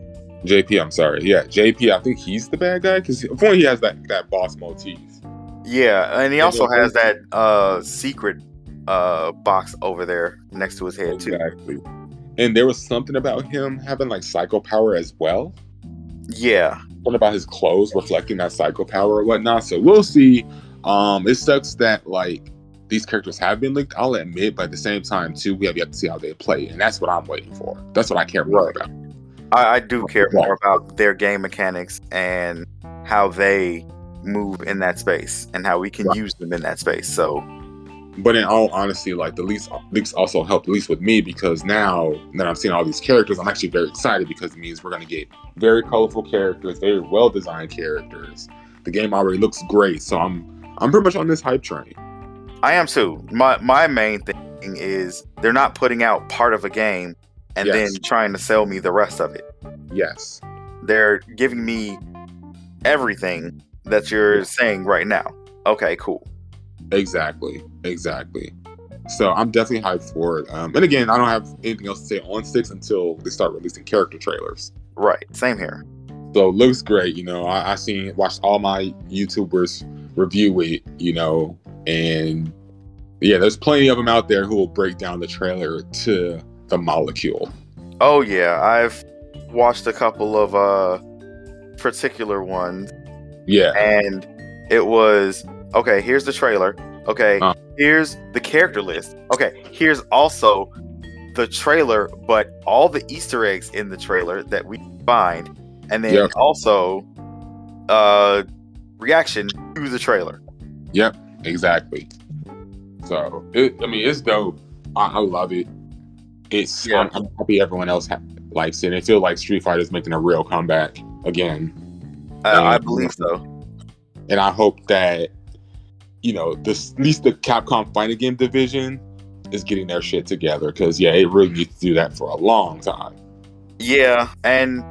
[0.46, 0.80] JP.
[0.80, 1.20] I'm sorry.
[1.24, 1.92] Yeah, JP.
[1.92, 4.98] I think he's the bad guy because for he has that that boss motif.
[5.66, 8.38] yeah and he also has that uh secret
[8.89, 11.78] uh box over there next to his head too Exactly.
[12.37, 15.55] And there was something about him having like psycho power as well.
[16.28, 19.64] yeah Something about his clothes reflecting that psycho power or whatnot.
[19.64, 20.45] So we'll see.
[20.85, 22.51] Um, it sucks that like
[22.89, 23.95] these characters have been leaked.
[23.97, 26.35] I'll admit, but at the same time, too, we have yet to see how they
[26.35, 27.76] play, and that's what I'm waiting for.
[27.95, 28.76] That's what I care more Right.
[28.76, 28.91] about.
[29.53, 30.45] I, I do care Right.
[30.47, 32.66] more about their game mechanics and
[33.07, 33.87] how they
[34.22, 36.16] move in that space and how we can Right.
[36.16, 37.09] use them in that space.
[37.09, 37.43] So
[38.18, 41.64] But in all honesty, like the leaks leaks also helped at least with me because
[41.64, 44.90] now that I'm seeing all these characters, I'm actually very excited because it means we're
[44.90, 48.48] gonna get very colorful characters, very well designed characters.
[48.84, 51.92] The game already looks great, so I'm I'm pretty much on this hype train.
[52.62, 53.24] I am too.
[53.30, 57.16] My my main thing is they're not putting out part of a game
[57.56, 57.74] and Yes.
[57.92, 59.44] then trying to sell me the rest of it.
[59.92, 60.40] Yes.
[60.82, 61.98] They're giving me
[62.84, 65.26] everything that you're saying right now.
[65.66, 66.26] Okay, cool.
[66.95, 67.62] Exactly.
[67.84, 68.53] Exactly.
[69.09, 70.47] So I'm definitely hyped for it.
[70.51, 73.53] Um, and again, I don't have anything else to say on six until they start
[73.53, 74.72] releasing character trailers.
[74.97, 75.24] Right.
[75.32, 75.84] Same here.
[76.34, 77.14] So it looks great.
[77.16, 79.84] You know, I, I seen watched all my YouTubers
[80.16, 80.82] review it.
[80.99, 82.53] You know, and
[83.20, 86.78] yeah, there's plenty of them out there who will break down the trailer to the
[86.78, 87.53] molecule.
[88.01, 89.05] Oh yeah, I've
[89.51, 90.99] watched a couple of uh
[91.76, 92.90] particular ones
[93.47, 93.72] Yeah.
[93.78, 94.26] and
[94.70, 97.54] it was okay here's the trailer okay Uh.
[97.78, 100.72] here's the character list okay here's also
[101.34, 105.48] the trailer but all the easter eggs in the trailer that we find
[105.90, 106.30] and then Yep.
[106.36, 107.04] also
[107.88, 108.42] uh
[108.98, 110.40] reaction to the trailer
[110.92, 111.16] Yep.
[111.44, 112.08] Exactly.
[113.04, 114.58] So it, I mean, it's dope.
[114.96, 115.66] I, I love it.
[116.50, 117.00] It's Yeah.
[117.00, 118.20] I'm, I'm happy everyone else ha-
[118.52, 118.92] likes it.
[118.92, 121.72] It feel like Street Fighter is making a real comeback again.
[122.44, 123.44] uh, i believe so
[124.30, 125.30] and I hope that
[126.24, 128.98] you know this at least the Capcom fighting game division
[129.52, 132.36] is getting their shit together because yeah, it really needs to do that for a
[132.36, 133.14] long time.
[133.78, 134.82] yeah and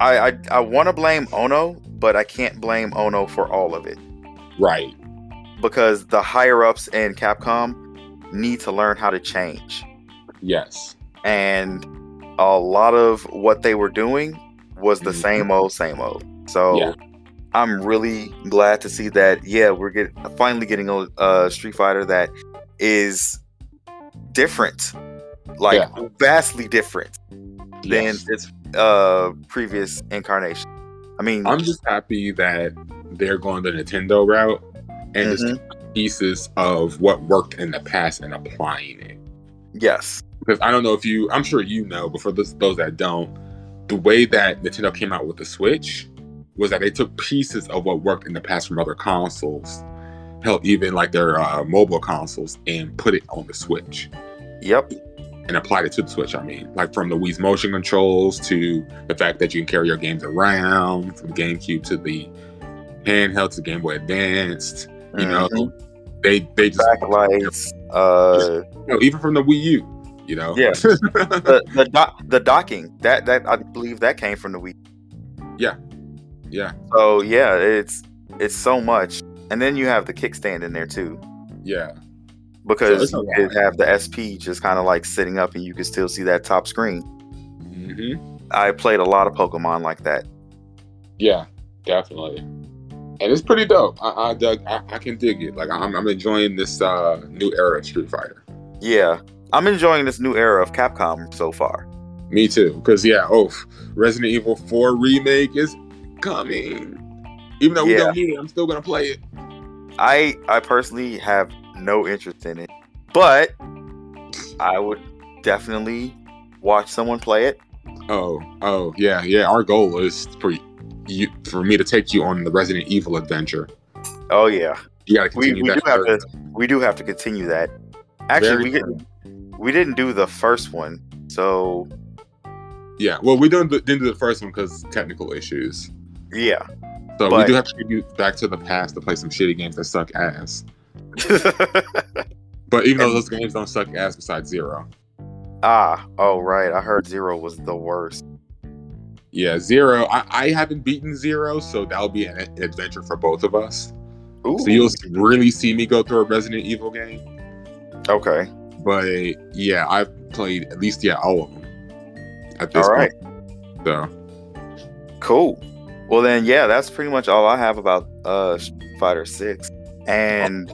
[0.00, 3.86] i i, I want to blame ono but i can't blame ono for all of
[3.86, 3.98] it
[4.58, 4.94] Right.
[5.60, 7.68] because the higher ups in capcom
[8.32, 9.82] need to learn how to change
[10.40, 10.94] Yes.
[11.24, 11.84] and
[12.38, 14.38] a lot of what they were doing
[14.76, 15.22] was the Mhm.
[15.22, 16.92] same old same old so Yeah.
[17.54, 20.88] I'm really glad to see that yeah we're get, finally getting
[21.18, 22.30] a, street fighter that
[22.78, 23.38] is
[24.32, 24.92] different
[25.58, 26.08] like Yeah.
[26.18, 27.16] vastly different
[27.82, 28.24] than Yes.
[28.28, 30.68] its uh previous incarnation
[31.18, 32.72] i mean I'm just happy that
[33.12, 34.62] they're going the Nintendo route
[35.14, 35.58] and just Mhm.
[35.70, 39.16] taking pieces of what worked in the past and applying it.
[39.74, 42.76] yes Because I don't know if you, I'm sure you know, but for those, those
[42.78, 43.30] that don't,
[43.88, 46.08] the way that Nintendo came out with the Switch
[46.56, 49.82] was that they took pieces of what worked in the past from other consoles
[50.42, 54.10] hell, even like their uh, mobile consoles and put it on the Switch
[54.60, 54.92] Yep.
[55.48, 56.34] and applied it to the Switch.
[56.34, 59.86] I mean, like from the Wii's motion controls to the fact that you can carry
[59.88, 62.28] your games around, from GameCube to the
[63.04, 64.88] handheld to Game Boy Advanced.
[65.16, 65.72] You know, Mhm.
[66.22, 67.72] they they just backlights.
[67.90, 70.04] Uh, you know, even from the Wii U.
[70.26, 70.70] You know, Yeah.
[70.72, 74.74] the the, dock the docking that that I believe that came from the Wii.
[75.58, 75.74] yeah,
[76.92, 78.02] So yeah, it's
[78.40, 81.20] it's so much, and then you have the kickstand in there too,
[81.62, 81.92] yeah.
[82.66, 85.64] because it's a you could have the SP just kind of like sitting up, and
[85.64, 87.02] you can still see that top screen.
[87.02, 90.26] hmm I played a lot of Pokemon like that.
[91.18, 91.46] Yeah,
[91.84, 92.38] definitely.
[92.38, 93.98] And it's pretty dope.
[94.02, 94.60] I, I dug.
[94.66, 95.56] I, I can dig it.
[95.56, 98.44] Like I'm, I'm enjoying this uh, new era of Street Fighter.
[98.80, 99.20] Yeah,
[99.52, 101.88] I'm enjoying this new era of Capcom so far.
[102.30, 102.74] Me too.
[102.74, 103.50] Because yeah, oh,
[103.94, 105.74] Resident Evil 4 remake is
[106.24, 106.98] coming.
[107.60, 107.98] Even though we Yeah.
[107.98, 109.20] don't need it, I'm still gonna play it.
[109.98, 112.70] I I personally have no interest in it,
[113.12, 113.52] but
[114.58, 115.00] I would
[115.42, 116.16] definitely
[116.60, 117.58] watch someone play it.
[118.08, 119.44] Oh, oh, yeah, yeah.
[119.46, 120.52] Our goal is for
[121.06, 123.68] you, for me to take you on the Resident Evil adventure.
[124.30, 126.06] Oh yeah, You gotta we, continue we do that.
[126.08, 127.70] have to we do have to continue that.
[128.30, 129.06] Actually, Very we didn't
[129.58, 131.86] we didn't do the first one, so
[132.98, 135.90] Yeah, well, we didn't, didn't do the first one because technical issues.
[136.34, 136.66] Yeah.
[137.18, 139.76] So we do have to you back to the past to play some shitty games
[139.76, 140.64] that suck ass.
[142.68, 144.88] But even though those games don't suck ass besides Zero.
[145.62, 148.24] ah, oh right, I heard Zero was the worst.
[149.30, 150.06] Yeah, Zero.
[150.06, 153.92] I, I haven't beaten Zero, so that'll be an adventure for both of us.
[154.44, 157.20] Ooh, So you'll really see me go through a Resident Evil game.
[158.08, 159.04] okay, But
[159.54, 161.64] yeah, I've played at least yeah all of them.
[162.58, 163.84] At this all right, point.
[163.84, 164.08] So
[165.20, 165.62] cool.
[166.08, 169.70] Well then, yeah, that's pretty much all I have about uh Street Fighter Six
[170.06, 170.70] and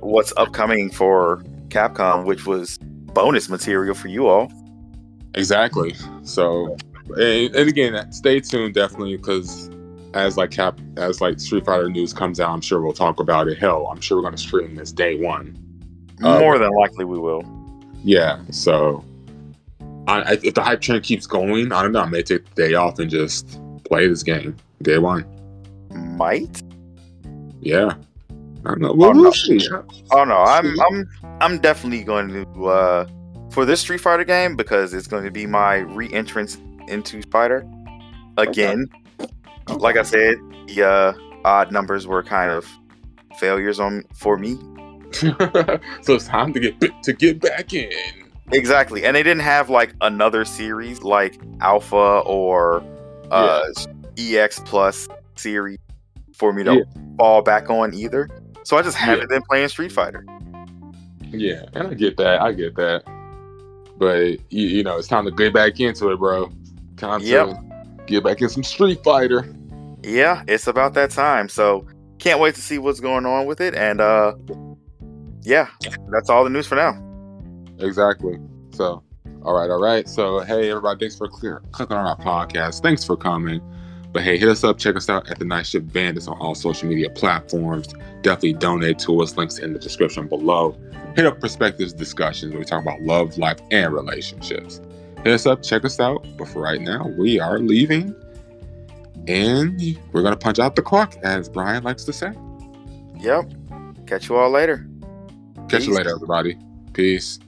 [0.00, 4.50] what's upcoming for Capcom, which was bonus material for you all.
[5.34, 5.94] exactly.
[6.22, 6.76] So
[7.16, 9.70] and, and again, stay tuned definitely because
[10.14, 13.48] as like Cap as like Street Fighter news comes out, I'm sure we'll talk about
[13.48, 13.58] it.
[13.58, 15.56] Hell, I'm sure we're gonna stream this day one.
[16.22, 17.42] Uh, More than likely, we will.
[18.04, 19.04] Yeah, so
[20.06, 22.00] I, I, if the hype train keeps going, I don't know.
[22.00, 23.58] I may take the day off and just
[23.92, 25.22] play this game day one.
[26.16, 26.62] Might.
[27.60, 27.94] Yeah,
[28.64, 28.94] I don't know.
[28.94, 29.84] We'll, Oh, no.
[30.12, 31.10] Oh no, I'm I'm
[31.42, 33.06] I'm definitely going to uh
[33.50, 36.56] for this Street Fighter game because it's going to be my re-entrance
[36.88, 37.68] into Fighter
[38.38, 38.88] again.
[39.68, 40.36] Like I said,
[40.68, 41.12] the uh,
[41.44, 42.66] odd numbers were kind of
[43.36, 44.56] failures on for me.
[45.12, 47.92] so it's time to get to get back in.
[48.52, 52.82] Exactly, and they didn't have like another series like Alpha or
[53.32, 53.62] uh,
[54.18, 55.78] EX Plus series
[56.34, 57.02] for me to Yeah.
[57.18, 58.28] fall back on either.
[58.64, 60.24] So I just haven't been playing Street Fighter.
[61.30, 62.40] Yeah, and I get that.
[62.42, 63.02] I get that.
[63.98, 66.50] But you, you know, it's time to get back into it, bro.
[66.96, 67.48] Time Yep.
[67.48, 69.46] to get back in some Street Fighter.
[70.02, 71.48] yeah, it's about that time.
[71.48, 71.86] So
[72.18, 73.74] can't wait to see what's going on with it.
[73.74, 74.34] And uh
[75.42, 75.68] yeah,
[76.12, 76.96] that's all the news for now.
[77.78, 78.38] Exactly.
[78.72, 79.02] So,
[79.44, 80.08] all right, all right.
[80.08, 82.82] So, hey, everybody, thanks for clear, clicking on our podcast.
[82.82, 83.60] Thanks for coming.
[84.12, 84.78] But hey, hit us up.
[84.78, 87.94] Check us out at the Night Shift Bandits on all social media platforms.
[88.20, 89.36] Definitely donate to us.
[89.36, 90.76] Links in the description below.
[91.16, 94.80] Hit up Perspectives Discussions where we talk about love, life, and relationships.
[95.24, 95.62] Hit us up.
[95.62, 96.26] Check us out.
[96.36, 98.14] But for right now, we are leaving.
[99.28, 99.80] And
[100.12, 102.32] we're going to punch out the clock, as Brian likes to say.
[103.18, 103.52] Yep.
[104.06, 104.86] Catch you all later.
[105.68, 106.58] Catch you later, everybody.
[106.92, 107.38] Peace.